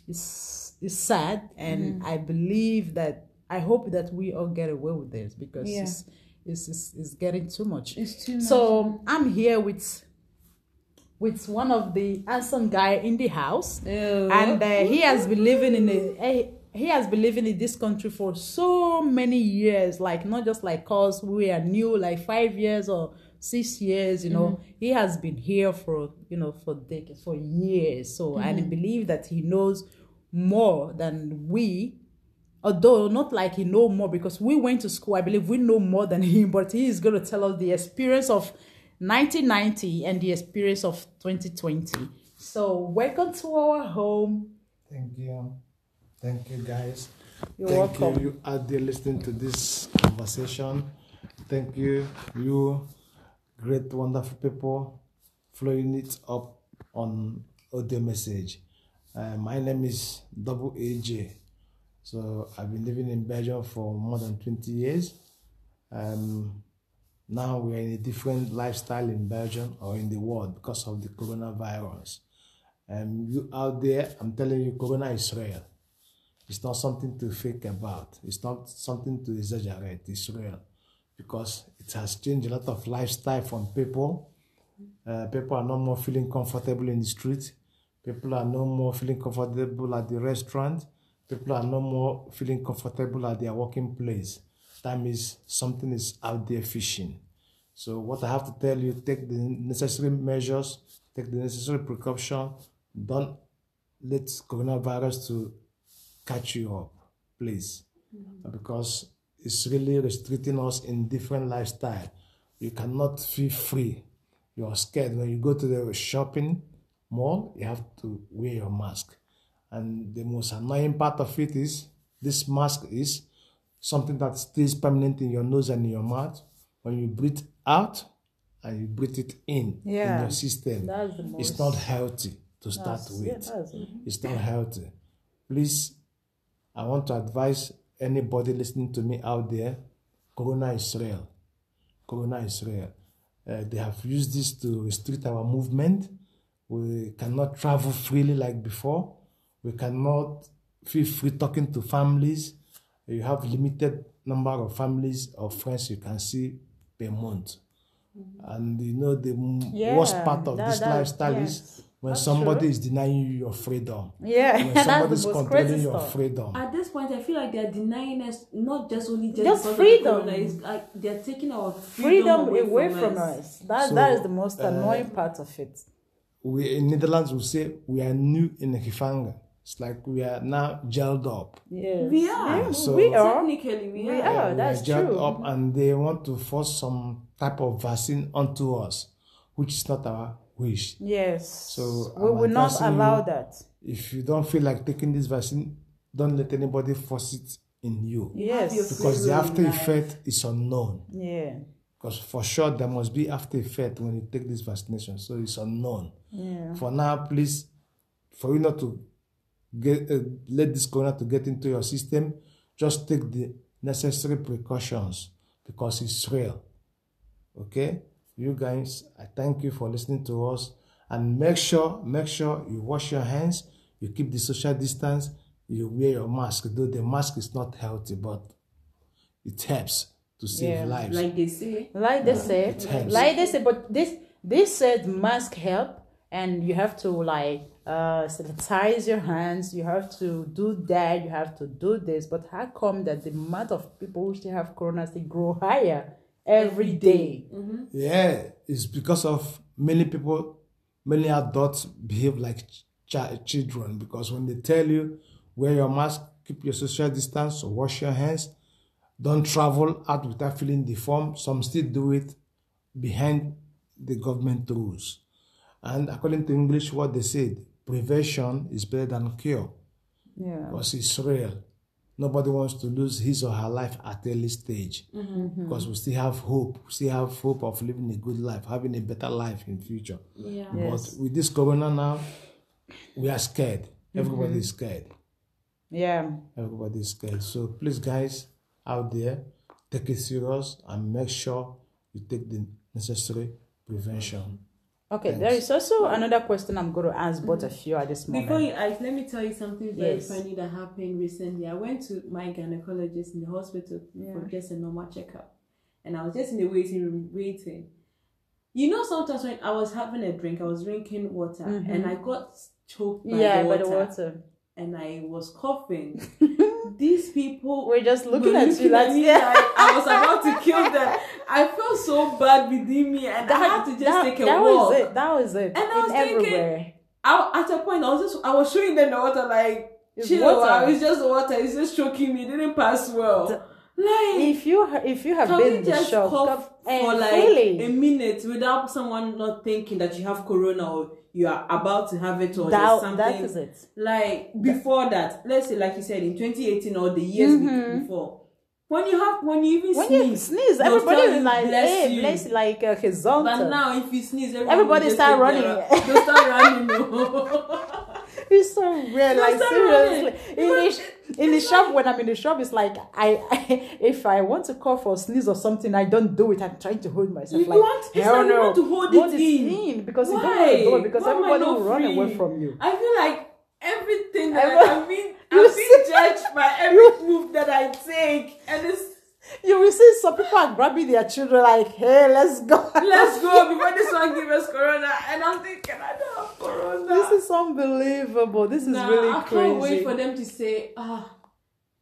is 0.07 0.74
is 0.81 0.98
sad 0.98 1.50
and 1.57 2.02
i 2.04 2.18
believe 2.18 2.94
that 2.94 3.28
i 3.50 3.60
hope 3.60 3.92
that 3.92 4.13
we 4.13 4.34
all 4.34 4.48
get 4.48 4.69
away 4.69 4.92
with 4.92 5.12
this 5.12 5.34
because 5.34 5.68
Yeah. 5.69 5.81
it's, 5.84 6.04
it's, 6.46 6.68
it's 6.68 6.94
it's 7.00 7.13
getting 7.16 7.48
too 7.48 7.66
much 7.66 7.98
It's 7.98 8.25
too 8.25 8.36
much. 8.36 8.44
so 8.44 9.02
i'm 9.07 9.30
here 9.34 9.60
with 9.60 10.04
with 11.19 11.48
one 11.48 11.72
of 11.72 11.94
the 11.94 12.22
handsome 12.28 12.69
guy 12.69 12.94
in 12.96 13.18
the 13.18 13.28
house 13.28 13.81
Ew. 13.86 14.30
and 14.31 14.62
uh, 14.62 14.68
he 14.84 15.02
has 15.02 15.25
been 15.28 15.44
living 15.44 15.74
in 15.75 15.90
a 15.90 16.52
he 16.74 16.88
has 16.88 17.07
been 17.07 17.22
living 17.22 17.48
in 17.48 17.57
this 17.57 17.75
country 17.78 18.10
for 18.10 18.36
so 18.36 19.02
many 19.02 19.38
years 19.38 20.00
like 20.02 20.25
not 20.25 20.44
just 20.44 20.62
like 20.63 20.84
cause 20.84 21.24
we 21.24 21.50
are 21.50 21.62
new 21.62 21.98
like 21.98 22.25
five 22.25 22.57
years 22.60 22.90
or 22.90 23.13
six 23.45 23.81
years 23.81 24.24
you 24.24 24.31
know 24.31 24.59
mm-hmm. 24.59 24.71
he 24.80 24.89
has 24.89 25.18
been 25.18 25.38
here 25.38 25.71
for 25.71 26.12
you 26.30 26.38
know 26.38 26.51
for 26.51 26.75
decades 26.75 27.24
for 27.24 27.36
years 27.36 28.15
so 28.15 28.38
and 28.38 28.57
I 28.57 28.62
mm-hmm. 28.62 28.69
believe 28.69 29.07
that 29.07 29.27
he 29.27 29.42
knows 29.42 29.83
more 30.31 30.94
than 30.94 31.47
we 31.47 31.95
although 32.63 33.07
not 33.07 33.31
like 33.31 33.56
he 33.56 33.63
know 33.63 33.88
more 33.88 34.09
because 34.09 34.42
we 34.42 34.56
went 34.56 34.81
to 34.81 34.89
school 34.89 35.15
i 35.15 35.21
believe 35.21 35.47
we 35.47 35.57
know 35.57 35.80
more 35.80 36.07
than 36.07 36.21
him 36.33 36.51
but 36.51 36.71
he 36.71 36.88
is 36.88 37.00
going 37.00 37.18
to 37.18 37.25
tell 37.25 37.44
us 37.45 37.57
the 37.59 37.71
experience 37.71 38.30
of 38.30 38.51
1990 39.00 40.06
and 40.06 40.19
the 40.19 40.31
experience 40.31 40.83
of 40.83 41.06
2020 41.21 42.09
so 42.36 42.80
welcome 42.80 43.33
to 43.33 43.56
our 43.56 43.88
home 43.88 44.56
Thank 44.95 45.18
you. 45.18 45.53
Thank 46.21 46.50
you, 46.50 46.57
guys. 46.57 47.09
You're 47.57 47.68
Thank 47.68 48.00
welcome. 48.00 48.21
you, 48.21 48.30
you 48.30 48.42
out 48.45 48.68
there 48.68 48.80
listening 48.80 49.19
to 49.24 49.31
this 49.31 49.89
conversation. 50.01 50.89
Thank 51.50 51.75
you, 51.75 52.07
you 52.36 52.88
great, 53.62 53.94
wonderful 53.94 54.38
people, 54.38 55.02
flowing 55.54 55.96
it 55.96 56.19
up 56.28 56.60
on 56.94 57.44
audio 57.74 58.00
message. 58.00 58.60
Uh, 59.16 59.38
my 59.38 59.60
name 59.60 59.86
is 59.86 60.22
Double 60.31 60.72
AJ. 60.72 61.31
So 62.04 62.50
I've 62.57 62.72
been 62.72 62.86
living 62.86 63.10
in 63.10 63.24
Belgium 63.24 63.63
for 63.63 63.94
more 63.94 64.19
than 64.19 64.38
20 64.38 64.72
years. 64.72 65.13
Um, 65.92 66.63
now 67.30 67.57
we're 67.57 67.80
in 67.80 67.94
a 67.94 67.98
different 67.98 68.54
lifestyle 68.54 69.10
in 69.10 69.28
Belgium 69.28 69.78
or 69.80 69.96
in 69.96 70.10
the 70.10 70.19
world 70.19 70.56
because 70.56 70.88
of 70.88 71.02
the 71.02 71.10
coronavirus. 71.10 72.19
Um, 72.88 73.25
you 73.28 73.50
out 73.52 73.81
there, 73.81 74.16
I'm 74.19 74.34
telling 74.34 74.62
you, 74.62 74.78
Corona 74.80 75.10
is 75.12 75.34
real. 75.34 75.66
It's 76.48 76.63
not 76.63 76.74
something 76.74 77.18
to 77.18 77.31
fake 77.31 77.66
about. 77.66 78.19
It's 78.24 78.44
not 78.44 78.69
something 78.69 79.25
to 79.25 79.31
exaggerate. 79.31 80.02
It's 80.07 80.30
real 80.30 80.62
because 81.18 81.66
it 81.80 81.92
has 81.94 82.16
changed 82.16 82.48
a 82.48 82.52
lot 82.52 82.68
of 82.68 82.88
lifestyle 82.88 83.42
from 83.42 83.68
people. 83.68 84.30
Uh, 85.06 85.28
people 85.28 85.58
are 85.58 85.64
no 85.64 85.78
more 85.78 85.98
feeling 85.98 86.30
comfortable 86.30 86.90
in 86.90 87.00
the 87.00 87.06
street. 87.06 87.54
People 88.04 88.34
are 88.34 88.46
no 88.46 88.66
more 88.66 88.94
feeling 88.94 89.22
comfortable 89.22 89.96
at 89.96 90.08
the 90.10 90.20
restaurant. 90.20 90.86
People 91.28 91.54
are 91.54 91.64
no 91.64 91.82
more 91.82 92.28
feeling 92.32 92.64
comfortable 92.64 93.26
at 93.26 93.40
their 93.40 93.54
working 93.54 93.96
place. 93.96 94.40
That 94.84 95.00
means 95.00 95.38
something 95.48 95.92
is 95.92 96.18
out 96.22 96.48
there 96.48 96.62
fishing. 96.62 97.20
So 97.74 98.00
what 98.00 98.24
I 98.24 98.32
have 98.32 98.46
to 98.46 98.56
tell 98.60 98.78
you, 98.78 99.02
take 99.06 99.28
the 99.28 99.36
necessary 99.36 100.10
measures, 100.10 100.80
take 101.16 101.32
the 101.32 101.38
necessary 101.38 101.80
precaution. 101.80 102.52
Don't 102.94 103.38
let 104.02 104.24
coronavirus 104.48 105.28
to 105.28 105.54
catch 106.26 106.56
you 106.56 106.76
up, 106.76 106.94
please, 107.40 107.84
because 108.52 109.08
it's 109.45 109.68
really 109.68 110.00
restricting 110.00 110.59
us 110.59 110.83
in 110.83 111.07
different 111.07 111.47
lifestyle. 111.47 112.12
You 112.59 112.71
cannot 112.71 113.19
feel 113.19 113.51
free. 113.51 114.03
You 114.56 114.65
are 114.65 114.75
scared 114.75 115.15
when 115.15 115.30
you 115.30 115.38
go 115.38 115.53
to 115.53 115.68
the 115.68 115.94
shopping 115.94 116.62
mall. 117.09 117.53
You 117.57 117.65
have 117.65 117.83
to 118.01 118.21
wear 118.31 118.53
your 118.53 118.69
mask, 118.71 119.15
and 119.71 120.13
the 120.15 120.24
most 120.24 120.51
annoying 120.53 120.95
part 120.95 121.19
of 121.19 121.38
it 121.39 121.56
is 121.56 121.88
this 122.21 122.47
mask 122.47 122.86
is 122.92 123.21
something 123.80 124.18
that 124.18 124.38
stays 124.38 124.74
permanent 124.74 125.21
in 125.21 125.30
your 125.30 125.44
nose 125.44 125.69
and 125.69 125.86
in 125.86 125.92
your 125.92 126.03
mouth. 126.03 126.42
When 126.81 126.97
you 126.97 127.07
breathe 127.07 127.42
out 127.68 128.03
and 128.63 128.80
you 128.81 128.88
breathe 128.88 129.19
it 129.19 129.36
in 129.45 129.81
Yeah, 129.83 130.16
in 130.16 130.21
your 130.21 130.31
system, 130.31 130.90
it's 131.37 131.59
not 131.59 131.75
healthy 131.75 132.33
to 132.61 132.71
start 132.71 133.02
with 133.11 133.28
yeah, 133.28 133.64
it's 134.06 134.23
not 134.23 134.37
healthy. 134.37 134.92
Please, 135.47 135.94
I 136.75 136.83
want 136.85 137.06
to 137.07 137.16
advise 137.18 137.71
anybody 137.99 138.54
listening 138.54 138.92
to 138.94 139.02
me 139.02 139.21
out 139.23 139.49
there 139.52 139.78
Corona 140.37 140.73
is 140.73 140.95
real. 140.99 141.30
Corona 142.06 142.40
is 142.40 142.61
real. 142.66 142.92
Uh, 143.49 143.64
they 143.69 143.78
have 143.78 144.04
used 144.04 144.33
this 144.35 144.52
to 144.54 144.81
restrict 144.83 145.25
our 145.25 145.44
movement. 145.45 146.09
We 146.68 147.11
cannot 147.18 147.57
travel 147.57 147.92
freely 147.92 148.33
like 148.35 148.61
before. 148.61 149.16
We 149.64 149.71
cannot 149.73 150.47
feel 150.83 151.06
free 151.06 151.31
talking 151.31 151.71
to 151.71 151.81
families. 151.81 152.54
You 153.07 153.21
have 153.23 153.45
limited 153.45 154.04
number 154.25 154.49
of 154.52 154.75
families 154.75 155.33
or 155.37 155.49
friends 155.49 155.90
you 155.90 155.97
can 155.97 156.19
see 156.19 156.59
per 156.99 157.09
month. 157.09 157.56
And 158.44 158.80
you 158.81 158.94
know 158.94 159.16
the 159.16 159.33
Yeah, 159.73 159.97
worst 159.97 160.16
part 160.25 160.47
of 160.47 160.57
that- 160.57 160.69
this 160.71 160.80
that- 160.80 160.90
lifestyle 160.97 161.33
yes. 161.33 161.49
is 161.49 161.83
when 162.06 162.14
That's 162.14 162.21
somebody 162.21 162.59
true. 162.62 162.69
is 162.69 162.80
denying 162.88 163.18
you 163.26 163.33
your 163.45 163.54
freedom. 163.66 164.04
yeah 164.21 164.57
When 164.57 164.74
that's 164.76 164.88
somebody 164.88 165.14
is 165.14 165.24
controlling 165.26 165.47
crazy 165.68 165.81
your 165.88 166.00
stuff 166.00 166.14
freedom. 166.14 166.50
At 166.56 166.69
this 166.71 166.88
point, 166.95 167.09
I 167.12 167.19
feel 167.26 167.38
like 167.42 167.52
they're 167.56 167.71
denying 167.81 168.19
us 168.30 168.38
not 168.54 168.81
just 168.94 169.09
only 169.09 169.30
just, 169.38 169.44
Just 169.52 169.76
freedom. 169.76 170.26
the 170.28 170.31
corona, 170.35 170.68
like 170.69 170.83
they're 171.02 171.21
taking 171.30 171.52
our 171.52 171.71
freedom, 171.71 172.06
freedom 172.12 172.40
away, 172.50 172.59
away 172.59 172.88
from, 172.90 173.00
from 173.16 173.18
us. 173.18 173.40
us 173.40 173.59
that 173.71 173.90
So, 173.90 173.95
that 173.95 174.09
is 174.16 174.21
the 174.21 174.33
most 174.42 174.57
uh, 174.62 174.68
annoying 174.68 175.09
part 175.19 175.35
of 175.40 175.50
it 175.64 175.74
We 176.44 176.76
in 176.78 176.83
Netherlands 176.94 177.30
we 177.33 177.42
say 177.54 177.64
we 177.88 177.97
are 178.07 178.14
new 178.14 178.47
in 178.64 178.69
Gifanga. 178.85 179.33
It's 179.64 179.80
like 179.80 180.00
we 180.06 180.21
are 180.30 180.42
now 180.42 180.68
gelled 180.95 181.26
up. 181.40 181.50
Yeah, 181.71 182.02
We 182.14 182.30
are. 182.30 182.57
Yeah, 182.59 182.71
So- 182.71 182.94
we 183.00 183.06
are 183.16 183.33
Technically, 183.42 183.90
we, 183.95 184.04
We 184.04 184.12
are. 184.12 184.21
are. 184.21 184.33
Yeah, 184.33 184.50
we 184.52 184.57
that's 184.57 184.81
are 184.81 184.85
gelled 184.90 185.07
true. 185.07 185.19
up 185.28 185.38
and 185.50 185.62
they 185.78 185.92
want 186.06 186.19
to 186.26 186.33
force 186.38 186.71
some 186.83 187.04
type 187.42 187.59
of 187.68 187.81
vaccine 187.81 188.30
onto 188.40 188.66
us, 188.85 188.95
which 189.57 189.74
is 189.78 189.90
not 189.90 190.06
our 190.06 190.38
wish. 190.57 190.95
yes 191.00 191.74
So, 191.76 192.14
we 192.18 192.30
will 192.31 192.50
not 192.50 192.71
allow 192.81 193.19
you- 193.19 193.26
that 193.26 193.56
If 193.81 194.14
you 194.14 194.24
don't 194.24 194.47
feel 194.47 194.64
like 194.64 194.85
taking 194.85 195.12
this 195.14 195.28
vaccine, 195.28 195.78
don't 196.16 196.35
let 196.38 196.52
anybody 196.54 196.94
force 196.94 197.33
it 197.33 197.57
in 197.83 198.04
you 198.04 198.31
Yes. 198.35 198.71
because 198.97 199.26
the 199.26 199.33
after 199.33 199.62
life. 199.64 199.76
effect 199.76 200.28
is 200.28 200.44
unknown. 200.44 201.02
Yeah. 201.12 201.59
Because 201.97 202.18
for 202.19 202.44
sure 202.44 202.71
there 202.71 202.88
must 202.88 203.14
be 203.14 203.30
after 203.30 203.57
effect 203.59 204.00
when 204.00 204.16
you 204.16 204.28
take 204.31 204.47
this 204.47 204.62
vaccination, 204.62 205.18
so 205.18 205.35
it's 205.38 205.57
unknown. 205.57 206.12
Yeah. 206.31 206.74
For 206.76 206.92
now, 206.92 207.26
please, 207.28 207.68
for 208.38 208.54
you 208.54 208.59
not 208.59 208.80
to 208.80 209.00
get 209.80 210.09
uh, 210.12 210.19
let 210.50 210.74
this 210.74 210.85
corona 210.88 211.18
to 211.18 211.26
get 211.26 211.47
into 211.47 211.69
your 211.69 211.83
system, 211.83 212.33
just 212.78 213.07
take 213.07 213.30
the 213.31 213.54
necessary 213.81 214.38
precautions 214.38 215.31
because 215.66 216.02
it's 216.02 216.28
real. 216.31 216.62
Okay, 217.57 218.02
you 218.35 218.54
guys, 218.54 219.04
I 219.19 219.25
thank 219.35 219.63
you 219.63 219.71
for 219.71 219.89
listening 219.89 220.23
to 220.25 220.45
us, 220.47 220.71
and 221.09 221.39
make 221.39 221.57
sure 221.57 222.01
make 222.04 222.27
sure 222.27 222.65
you 222.69 222.81
wash 222.81 223.11
your 223.11 223.21
hands, 223.21 223.63
you 223.99 224.09
keep 224.09 224.31
the 224.31 224.39
social 224.39 224.73
distance, 224.73 225.30
you 225.68 225.87
wear 225.87 226.09
your 226.11 226.27
mask. 226.27 226.65
Though 226.75 226.87
the 226.87 227.01
mask 227.01 227.37
is 227.37 227.54
not 227.54 227.75
healthy, 227.75 228.15
but 228.15 228.42
it 229.45 229.61
helps 229.63 230.07
to 230.39 230.47
save 230.47 230.69
Yeah. 230.80 230.85
lives. 230.85 231.15
Like 231.15 231.35
they 231.35 231.47
say, 231.47 231.89
Like 231.94 232.25
they 232.25 232.35
said, 232.35 232.83
helps. 232.83 233.13
like 233.13 233.35
they 233.35 233.45
said, 233.45 233.63
but 233.63 233.92
this 233.94 234.15
this 234.44 234.75
said 234.77 235.07
mask 235.07 235.56
help, 235.56 235.99
and 236.31 236.63
you 236.68 236.73
have 236.75 236.97
to 236.97 237.09
like 237.09 237.61
uh 237.87 238.23
sanitize 238.25 239.07
your 239.07 239.19
hands. 239.19 239.73
You 239.73 239.83
have 239.83 240.09
to 240.19 240.45
do 240.47 240.73
that. 240.87 241.23
You 241.23 241.30
have 241.30 241.56
to 241.59 241.68
do 241.68 241.97
this. 241.99 242.25
But 242.27 242.47
how 242.51 242.65
come 242.68 243.04
that 243.06 243.23
the 243.23 243.30
amount 243.30 243.71
of 243.71 243.97
people 243.99 244.25
who 244.25 244.35
still 244.35 244.51
have 244.51 244.75
corona 244.75 245.07
still 245.07 245.23
grow 245.23 245.54
higher 245.54 246.13
every 246.45 246.94
day? 246.94 247.45
Mm-hmm. 247.54 247.83
Yeah, 247.92 248.44
it's 248.68 248.85
because 248.85 249.25
of 249.25 249.59
many 249.78 250.06
people, 250.06 250.59
many 251.06 251.30
adults 251.30 251.85
behave 251.85 252.37
like 252.37 252.68
ch- 253.07 253.45
children 253.45 253.97
because 253.97 254.31
when 254.31 254.45
they 254.45 254.56
tell 254.56 254.85
you 254.87 255.19
wear 255.56 255.73
your 255.73 255.90
mask, 255.90 256.21
keep 256.45 256.64
your 256.64 256.73
social 256.73 257.09
distance, 257.09 257.64
or 257.64 257.71
wash 257.71 258.02
your 258.02 258.11
hands, 258.11 258.49
don't 259.21 259.44
travel 259.45 260.04
out 260.07 260.25
without 260.25 260.59
filling 260.59 260.85
the 260.85 260.95
form. 260.95 261.35
Some 261.37 261.64
still 261.64 261.83
do 261.85 262.11
it 262.11 262.35
behind 262.99 263.56
the 263.97 264.16
government 264.18 264.69
rules. 264.69 265.19
And 265.81 266.09
according 266.09 266.45
to 266.47 266.54
English, 266.54 266.92
what 266.92 267.14
they 267.14 267.21
said, 267.21 267.66
prevention 267.85 268.68
is 268.71 268.83
better 268.85 269.06
than 269.06 269.37
cure 269.37 269.71
Yeah. 270.35 270.68
because 270.69 270.94
it's 270.94 271.18
real. 271.19 271.64
Nobody 272.18 272.50
wants 272.50 272.76
to 272.76 272.88
lose 272.88 273.19
his 273.19 273.44
or 273.44 273.52
her 273.52 273.68
life 273.68 273.98
at 274.06 274.22
early 274.26 274.48
stage 274.48 275.04
mm-hmm. 275.14 275.64
because 275.64 275.86
we 275.88 275.95
still 275.95 276.14
have 276.14 276.40
hope. 276.40 276.80
We 276.86 276.92
still 276.92 277.10
have 277.10 277.38
hope 277.40 277.64
of 277.64 277.81
living 277.81 278.10
a 278.12 278.16
good 278.16 278.40
life, 278.40 278.66
having 278.66 278.95
a 278.95 279.02
better 279.02 279.30
life 279.30 279.68
in 279.68 279.80
future. 279.80 280.19
yeah. 280.36 280.66
Yes. 280.74 281.12
But 281.12 281.22
with 281.22 281.36
this 281.36 281.50
corona 281.50 281.90
now, 281.90 282.19
we 283.18 283.30
are 283.30 283.40
scared. 283.40 283.81
Mm-hmm. 283.84 284.19
Everybody 284.19 284.57
is 284.60 284.69
scared. 284.69 285.06
Yeah. 285.90 286.31
Everybody 286.57 287.00
is 287.00 287.12
scared. 287.12 287.44
So 287.44 287.68
please, 287.68 288.00
guys 288.00 288.48
out 288.88 289.12
there, 289.12 289.44
take 289.92 290.10
it 290.10 290.19
serious 290.19 290.78
and 290.88 291.12
make 291.12 291.30
sure 291.30 291.78
you 292.14 292.22
take 292.30 292.50
the 292.50 292.66
necessary 292.94 293.52
prevention. 293.86 294.60
Okay. 295.12 295.31
There 295.33 295.54
is 295.54 295.69
also 295.69 296.06
another 296.06 296.40
question 296.42 296.78
I'm 296.78 296.92
going 296.92 297.12
to 297.12 297.18
ask 297.18 297.44
both 297.44 297.64
of 297.64 297.85
you 297.85 297.95
at 297.95 298.07
this 298.07 298.28
moment. 298.28 298.47
Before 298.47 298.59
you 298.59 298.71
ask, 298.71 299.00
let 299.02 299.14
me 299.14 299.28
tell 299.30 299.44
you 299.44 299.54
something 299.54 299.95
very 299.95 300.16
Yes. 300.16 300.28
funny 300.28 300.56
that 300.56 300.69
happened 300.71 301.19
recently. 301.19 301.68
I 301.68 301.74
went 301.76 302.02
to 302.07 302.24
my 302.31 302.45
gynecologist 302.47 303.35
in 303.35 303.42
the 303.42 303.52
hospital 303.52 304.02
for 304.33 304.47
just 304.50 304.71
a 304.71 304.76
normal 304.76 305.06
checkup, 305.12 305.54
and 306.04 306.18
I 306.18 306.24
was 306.26 306.33
just 306.33 306.52
in 306.54 306.57
the 306.57 306.66
waiting 306.66 307.04
room 307.04 307.30
waiting. 307.31 307.88
You 308.74 308.90
know, 308.90 309.04
sometimes 309.04 309.44
when 309.44 309.59
I 309.64 309.71
was 309.71 309.94
having 309.94 310.24
a 310.24 310.31
drink, 310.33 310.59
I 310.59 310.66
was 310.66 310.83
drinking 310.83 311.31
water, 311.33 311.64
and 311.66 312.06
I 312.06 312.16
got 312.16 312.57
choked 312.88 313.26
by, 313.26 313.31
Mm-hmm. 313.31 313.40
yeah, 313.42 313.64
the 313.64 313.69
by 313.69 313.78
the 313.78 313.90
water. 313.90 314.42
and 314.76 314.97
I 314.97 315.21
was 315.26 315.52
coughing. 315.52 316.19
These 316.97 317.30
people 317.31 317.87
We're 317.87 318.04
just 318.04 318.25
looking 318.25 318.54
were 318.54 318.59
at 318.59 318.80
you 318.80 318.89
like, 318.89 319.09
me 319.13 319.25
yeah. 319.25 319.37
like 319.54 319.65
I 319.77 319.97
was 319.97 320.06
about 320.06 320.44
to 320.44 320.59
kill 320.63 320.83
them. 320.92 321.19
I 321.47 321.68
felt 321.68 321.97
so 321.99 322.37
bad 322.37 322.69
within 322.69 323.11
me, 323.13 323.27
and 323.27 323.49
I 323.49 323.57
had 323.57 323.85
to 323.85 323.92
just 323.92 324.04
that, 324.06 324.23
take 324.23 324.39
a 324.39 324.45
that 324.45 324.61
walk. 324.61 324.89
was 324.89 324.99
it. 324.99 325.13
That 325.13 325.33
was 325.33 325.56
it. 325.56 325.71
And 325.75 325.77
I 325.77 325.99
was 326.01 326.09
In 326.11 326.15
thinking, 326.15 326.45
everywhere. 326.54 326.94
I, 327.23 327.51
at 327.63 327.69
a 327.71 327.77
point, 327.83 328.04
I 328.04 328.13
was 328.13 328.33
just, 328.33 328.45
I 328.45 328.54
was 328.54 328.71
showing 328.71 328.95
them 328.95 329.09
the 329.09 329.18
water, 329.18 329.47
like, 329.47 329.92
It's 330.15 330.27
chill, 330.27 330.44
water. 330.44 330.71
I 330.71 330.85
was 330.89 330.99
just 330.99 331.23
water, 331.25 331.54
it's 331.56 331.73
just 331.73 331.95
choking 331.97 332.33
me, 332.33 332.44
it 332.44 332.49
didn't 332.51 332.73
pass 332.75 333.09
well. 333.09 333.47
The- 333.47 333.61
like, 333.97 334.42
If 334.56 334.66
you 334.66 334.85
ha- 334.85 335.02
if 335.06 335.25
you 335.25 335.35
have 335.35 335.47
can 335.49 335.57
been 335.59 335.80
we 335.81 335.85
just 335.87 336.09
shop, 336.09 336.30
cough 336.30 336.69
for 336.83 337.16
like 337.16 337.31
really, 337.31 337.83
a 337.85 337.90
minute 337.90 338.44
without 338.45 338.92
someone 338.92 339.37
not 339.37 339.64
thinking 339.64 339.97
that 339.99 340.18
you 340.19 340.25
have 340.25 340.45
corona 340.45 340.92
or 340.94 341.11
you 341.33 341.47
are 341.47 341.66
about 341.69 342.09
to 342.09 342.18
have 342.19 342.42
it 342.42 342.57
or 342.57 342.69
that, 342.69 342.99
something 343.02 343.18
that 343.18 343.42
is 343.42 343.56
it. 343.56 343.78
like 343.97 344.52
before 344.61 345.09
that 345.09 345.42
let's 345.45 345.68
say 345.68 345.75
like 345.75 345.95
you 345.97 346.02
said 346.04 346.23
in 346.23 346.37
2018 346.37 346.95
or 346.95 347.09
the 347.09 347.21
years 347.21 347.56
be- 347.57 347.99
before 347.99 348.42
when 348.87 349.07
you 349.07 349.18
have 349.19 349.44
when 349.44 349.64
you 349.64 349.80
even 349.80 349.92
Mm-hmm. 349.95 349.97
When 349.97 350.07
sneeze 350.07 350.30
you 350.52 350.57
sneeze, 350.57 350.80
everybody 350.80 351.21
is 351.21 351.44
like, 351.44 351.66
bless 351.68 351.90
hey, 351.90 352.14
you. 352.14 352.21
bless, 352.21 352.47
like 352.49 352.83
uh, 352.83 352.95
his 352.95 353.23
but 353.23 353.68
now 353.69 353.97
if 353.97 354.14
you 354.14 354.21
sneeze 354.21 354.54
everybody, 354.54 354.71
Everybody 354.71 355.09
start 355.09 355.40
running. 355.40 355.61
they'll 356.06 356.21
start 356.23 356.47
running. 356.47 356.87
It's 358.49 358.73
so 358.73 358.92
weird, 359.14 359.37
like 359.37 359.56
start 359.56 359.71
seriously. 359.71 360.33
In 360.57 360.69
the, 360.69 361.44
in 361.44 361.52
the 361.52 361.59
shop, 361.59 361.94
when 361.94 362.07
I'm 362.07 362.19
in 362.19 362.28
the 362.28 362.35
shop, 362.35 362.59
it's 362.59 362.71
like 362.71 362.95
I, 363.14 363.42
I 363.52 363.97
if 363.99 364.25
I 364.25 364.42
want 364.42 364.66
to 364.66 364.75
cough 364.75 365.06
or 365.06 365.18
sneeze 365.18 365.47
or 365.47 365.56
something, 365.56 365.95
I 365.95 366.06
don't 366.06 366.35
do 366.35 366.52
it. 366.52 366.61
I'm 366.61 366.78
trying 366.80 366.99
to 366.99 367.09
hold 367.09 367.33
myself. 367.33 367.59
You 367.61 367.68
like, 367.68 367.80
want- 367.80 368.06
it's 368.14 368.23
hell 368.25 368.37
like 368.37 368.45
you 368.47 368.54
no. 368.54 368.61
want 368.61 368.75
to 368.75 368.90
hold 368.90 369.14
Hold 369.16 369.33
it 369.33 369.40
in. 369.42 370.04
because 370.06 370.30
you 370.30 370.40
don't 370.40 370.57
want 370.57 370.71
to 370.71 370.78
do 370.83 370.95
it 370.97 371.04
because 371.04 371.23
Why 371.23 371.31
everybody 371.31 371.64
will 371.64 371.83
run 371.83 372.04
away 372.04 372.35
from 372.37 372.61
you. 372.61 372.78
I 372.80 372.92
feel 372.95 373.16
like 373.18 373.52
everything 373.81 374.54
that 374.54 374.66
I, 374.66 375.04
I 375.04 375.07
mean, 375.07 375.35
I'm 375.52 375.75
being 375.75 376.04
judged 376.09 376.45
by 376.56 376.75
every 376.80 377.28
move 377.28 377.54
that 377.54 377.69
I 377.69 377.92
take, 377.92 378.61
and 378.68 378.85
it's 378.85 379.15
You 379.64 379.80
will 379.80 379.92
see 379.92 380.14
some 380.21 380.35
people 380.35 380.57
are 380.57 380.73
grabbing 380.75 381.07
their 381.07 381.23
children 381.23 381.61
like, 381.64 381.87
hey, 381.95 382.28
let's 382.28 382.61
go. 382.61 382.92
let's 382.95 383.42
go 383.42 383.69
before 383.73 383.92
this 383.92 384.11
one 384.11 384.33
give 384.33 384.49
us 384.49 384.68
corona, 384.71 385.11
and 385.30 385.44
I'm 385.44 385.59
thinking 385.64 385.95
I 385.95 386.14
don't 386.18 386.37
have 386.47 386.59
corona. 386.59 387.07
This 387.07 387.44
is 387.44 387.52
unbelievable. 387.52 388.68
This 388.68 388.83
is 388.83 388.90
Nah, 388.90 389.07
really 389.07 389.30
I 389.30 389.42
crazy. 389.44 389.56
can't 389.69 389.80
wait 389.80 390.04
for 390.04 390.14
them 390.16 390.35
to 390.35 390.45
say, 390.45 390.92
ah, 390.97 391.35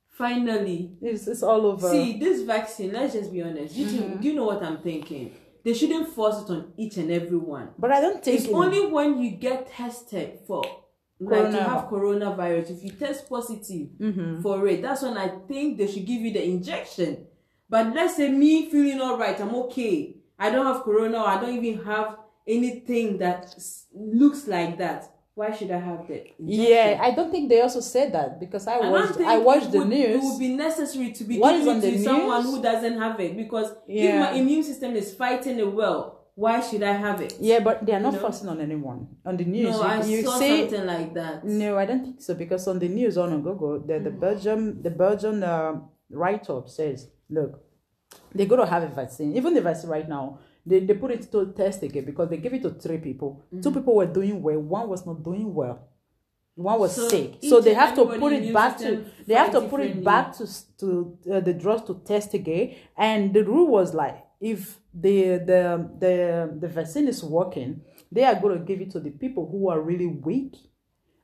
finally. 0.09 0.91
it's, 1.01 1.27
it's 1.27 1.43
all 1.43 1.65
over. 1.65 1.89
See, 1.89 2.17
this 2.19 2.41
vaccine, 2.43 2.91
let's 2.93 3.13
just 3.13 3.31
be 3.31 3.41
honest. 3.41 3.75
You 3.75 3.85
Mm-hmm. 3.87 4.21
do 4.21 4.27
you 4.27 4.35
know 4.35 4.45
what 4.45 4.63
I'm 4.63 4.77
thinking? 4.79 5.33
They 5.63 5.73
shouldn't 5.73 6.09
force 6.09 6.43
it 6.43 6.49
on 6.51 6.73
each 6.77 6.97
and 6.97 7.09
every 7.11 7.37
one. 7.37 7.69
but 7.79 7.91
I 7.91 8.01
don't 8.01 8.23
think 8.23 8.37
It's 8.39 8.47
it- 8.49 8.53
only 8.53 8.85
when 8.87 9.21
you 9.21 9.31
get 9.31 9.67
tested 9.71 10.39
for 10.47 10.63
like 11.19 11.39
Corona. 11.43 11.57
you 11.57 11.63
have 11.63 11.85
coronavirus. 11.85 12.71
If 12.71 12.83
you 12.83 12.91
test 12.91 13.29
positive 13.29 13.87
Mm-hmm. 13.99 14.41
for 14.41 14.67
it, 14.67 14.81
that's 14.81 15.01
when 15.03 15.17
I 15.17 15.29
think 15.47 15.77
they 15.77 15.87
should 15.87 16.05
give 16.05 16.21
you 16.21 16.33
the 16.33 16.43
injection. 16.43 17.27
But 17.73 17.95
let's 17.95 18.17
say 18.17 18.29
me 18.29 18.69
feeling 18.69 19.01
all 19.01 19.17
right, 19.17 19.39
I'm 19.41 19.55
okay. 19.65 20.17
I 20.37 20.51
don't 20.51 20.67
have 20.71 20.83
corona. 20.83 21.17
I 21.23 21.41
don't 21.41 21.55
even 21.61 21.83
have 21.83 22.17
anything 22.47 23.17
that 23.17 23.41
looks 23.95 24.47
like 24.47 24.77
that. 24.77 25.09
Why 25.33 25.51
should 25.55 25.71
I 25.71 25.79
have 25.79 26.01
injection? 26.01 26.35
Yeah, 26.37 26.99
I 27.01 27.09
don't 27.15 27.31
think 27.31 27.49
they 27.49 27.61
also 27.61 27.79
said 27.79 28.13
that 28.13 28.39
because 28.39 28.67
I 28.67 28.77
watched 28.77 29.15
think 29.15 29.27
I 29.27 29.39
watched 29.39 29.69
it 29.69 29.71
the 29.71 29.79
would, 29.79 29.91
It 29.91 30.21
would 30.21 30.39
be 30.39 30.49
necessary 30.49 31.11
to 31.13 31.23
be 31.23 31.39
What 31.39 31.55
is 31.55 31.61
giving 31.65 31.71
on 31.71 31.77
it 31.79 31.81
the 31.81 31.91
to 31.97 32.03
someone 32.03 32.43
news? 32.43 32.55
who 32.55 32.61
doesn't 32.61 32.97
have 33.05 33.19
it 33.19 33.35
because 33.35 33.69
if 33.87 34.19
my 34.19 34.31
immune 34.33 34.61
system 34.61 34.95
is 34.95 35.11
fighting 35.15 35.57
it 35.57 35.73
well, 35.73 35.99
why 36.35 36.61
should 36.61 36.83
I 36.83 36.93
have 36.93 37.21
it? 37.21 37.33
Yeah, 37.39 37.59
but 37.67 37.83
they 37.87 37.93
are 37.93 37.99
not 37.99 38.13
know? 38.13 38.19
forcing 38.19 38.49
on 38.49 38.61
anyone 38.61 39.07
on 39.25 39.35
the 39.37 39.45
news. 39.45 39.71
No, 39.71 39.77
you, 39.77 39.83
I 39.83 40.03
you 40.05 40.21
saw 40.21 40.37
see, 40.37 40.59
something 40.61 40.85
like 40.85 41.15
that. 41.15 41.43
no, 41.43 41.79
I 41.79 41.85
don't 41.87 42.03
think 42.03 42.21
so 42.21 42.35
because 42.35 42.67
on 42.67 42.77
the 42.77 42.87
news 42.99 43.17
on 43.17 43.41
Google, 43.41 43.79
the 43.79 43.93
Mm. 43.93 44.03
the 44.03 44.11
Belgium 44.11 44.61
the 44.83 44.91
Belgian 44.91 45.41
uh, 45.41 45.73
write 46.11 46.47
up 46.51 46.69
says, 46.69 47.09
look, 47.33 47.51
they're 48.33 48.45
gonna 48.47 48.65
have 48.65 48.83
a 48.83 48.87
vaccine. 48.87 49.35
Even 49.35 49.53
the 49.53 49.61
vaccine 49.61 49.89
right 49.89 50.07
now, 50.07 50.39
they, 50.65 50.79
they 50.79 50.93
put 50.93 51.11
it 51.11 51.31
to 51.31 51.51
test 51.53 51.83
again 51.83 52.05
because 52.05 52.29
they 52.29 52.37
gave 52.37 52.53
it 52.53 52.61
to 52.63 52.69
three 52.71 52.97
people. 52.99 53.43
Two 53.51 53.57
Mm-hmm. 53.57 53.79
people 53.79 53.95
were 53.95 54.05
doing 54.19 54.41
well, 54.41 54.59
one 54.59 54.87
was 54.89 55.05
not 55.05 55.23
doing 55.23 55.53
well. 55.53 55.77
One 56.55 56.79
was 56.79 56.95
So 56.95 57.09
sick, 57.09 57.31
so 57.49 57.59
they 57.61 57.73
have 57.73 57.95
to 57.95 58.05
put 58.05 58.31
it 58.33 58.53
back 58.53 58.77
to 58.77 59.05
they 59.27 59.33
have 59.33 59.51
to 59.53 59.61
put 59.71 59.81
it 59.81 60.03
back 60.03 60.25
to 60.37 60.47
to 60.81 61.17
uh, 61.33 61.39
the 61.39 61.53
drugs 61.53 61.83
to 61.87 61.93
test 62.05 62.35
again. 62.35 62.75
And 62.95 63.33
the 63.33 63.43
rule 63.43 63.67
was 63.67 63.95
like, 63.95 64.17
if 64.39 64.77
the 64.93 65.39
the 65.51 65.89
the 66.03 66.13
the 66.61 66.67
vaccine 66.67 67.07
is 67.07 67.23
working, 67.23 67.81
they 68.11 68.23
are 68.23 68.35
going 68.35 68.59
to 68.59 68.63
give 68.63 68.81
it 68.81 68.91
to 68.91 68.99
the 68.99 69.09
people 69.09 69.49
who 69.51 69.67
are 69.71 69.81
really 69.81 70.05
weak, 70.05 70.53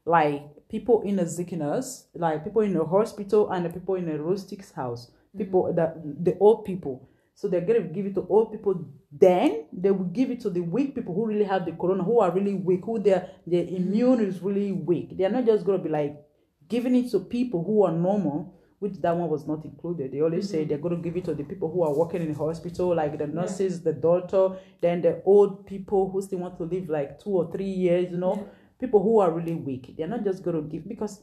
like 0.06 0.42
people 0.68 1.02
in 1.04 1.20
a 1.20 1.28
sickness, 1.28 2.08
like 2.16 2.44
people 2.44 2.64
in 2.64 2.76
a 2.76 2.84
hospital 2.84 3.52
and 3.52 3.66
the 3.66 3.70
people 3.70 3.96
in 3.96 4.10
a 4.10 4.18
rustic's 4.18 4.72
house, 4.72 5.12
people 5.38 5.64
mm. 5.64 5.76
that 5.76 5.96
the 6.24 6.38
old 6.40 6.66
people. 6.66 7.10
So 7.36 7.48
they're 7.48 7.62
going 7.62 7.82
to 7.82 7.88
give 7.88 8.06
it 8.06 8.16
to 8.16 8.28
old 8.28 8.52
people. 8.52 8.86
Then 9.12 9.66
they 9.72 9.92
will 9.92 10.06
give 10.06 10.30
it 10.30 10.42
to 10.42 10.50
the 10.50 10.60
weak 10.60 10.94
people 10.94 11.16
who 11.16 11.26
really 11.26 11.46
have 11.46 11.66
the 11.66 11.72
corona, 11.72 12.04
who 12.04 12.20
are 12.20 12.32
really 12.32 12.56
weak, 12.56 12.82
who 12.84 13.00
their 13.00 13.30
their 13.48 13.64
mm. 13.64 13.76
immune 13.78 14.20
is 14.20 14.42
really 14.42 14.72
weak. 14.72 15.18
They 15.18 15.26
are 15.26 15.30
not 15.30 15.46
just 15.46 15.66
going 15.66 15.80
to 15.80 15.84
be 15.84 15.90
like 15.90 16.18
giving 16.68 16.96
it 16.96 17.12
to 17.12 17.20
people 17.20 17.64
who 17.64 17.84
are 17.84 17.92
normal, 17.92 18.54
which 18.80 18.94
that 19.02 19.16
one 19.16 19.30
was 19.30 19.48
not 19.48 19.66
included. 19.66 20.12
They 20.12 20.22
always 20.22 20.50
say 20.50 20.60
mm-hmm. 20.60 20.70
they're 20.70 20.78
going 20.78 20.96
to 20.96 21.02
give 21.02 21.18
it 21.18 21.26
to 21.26 21.34
the 21.34 21.44
people 21.44 21.72
who 21.72 21.84
are 21.84 21.94
working 21.94 22.22
in 22.22 22.32
the 22.32 22.38
hospital, 22.38 22.96
like 22.96 23.18
the 23.18 23.28
nurses, 23.28 23.82
the 23.82 23.94
doctor, 23.94 24.58
then 24.82 25.02
the 25.02 25.22
old 25.26 25.66
people 25.66 26.10
who 26.10 26.22
still 26.22 26.40
want 26.40 26.58
to 26.58 26.64
live 26.64 26.90
like 26.90 27.20
two 27.20 27.32
or 27.32 27.52
three 27.52 27.66
years, 27.66 28.12
you 28.12 28.18
know, 28.18 28.48
people 28.80 29.02
who 29.02 29.20
are 29.20 29.32
really 29.32 29.56
weak. 29.56 29.96
They're 29.98 30.08
not 30.08 30.24
just 30.24 30.44
going 30.44 30.56
to 30.56 30.70
give 30.70 30.88
because 30.88 31.22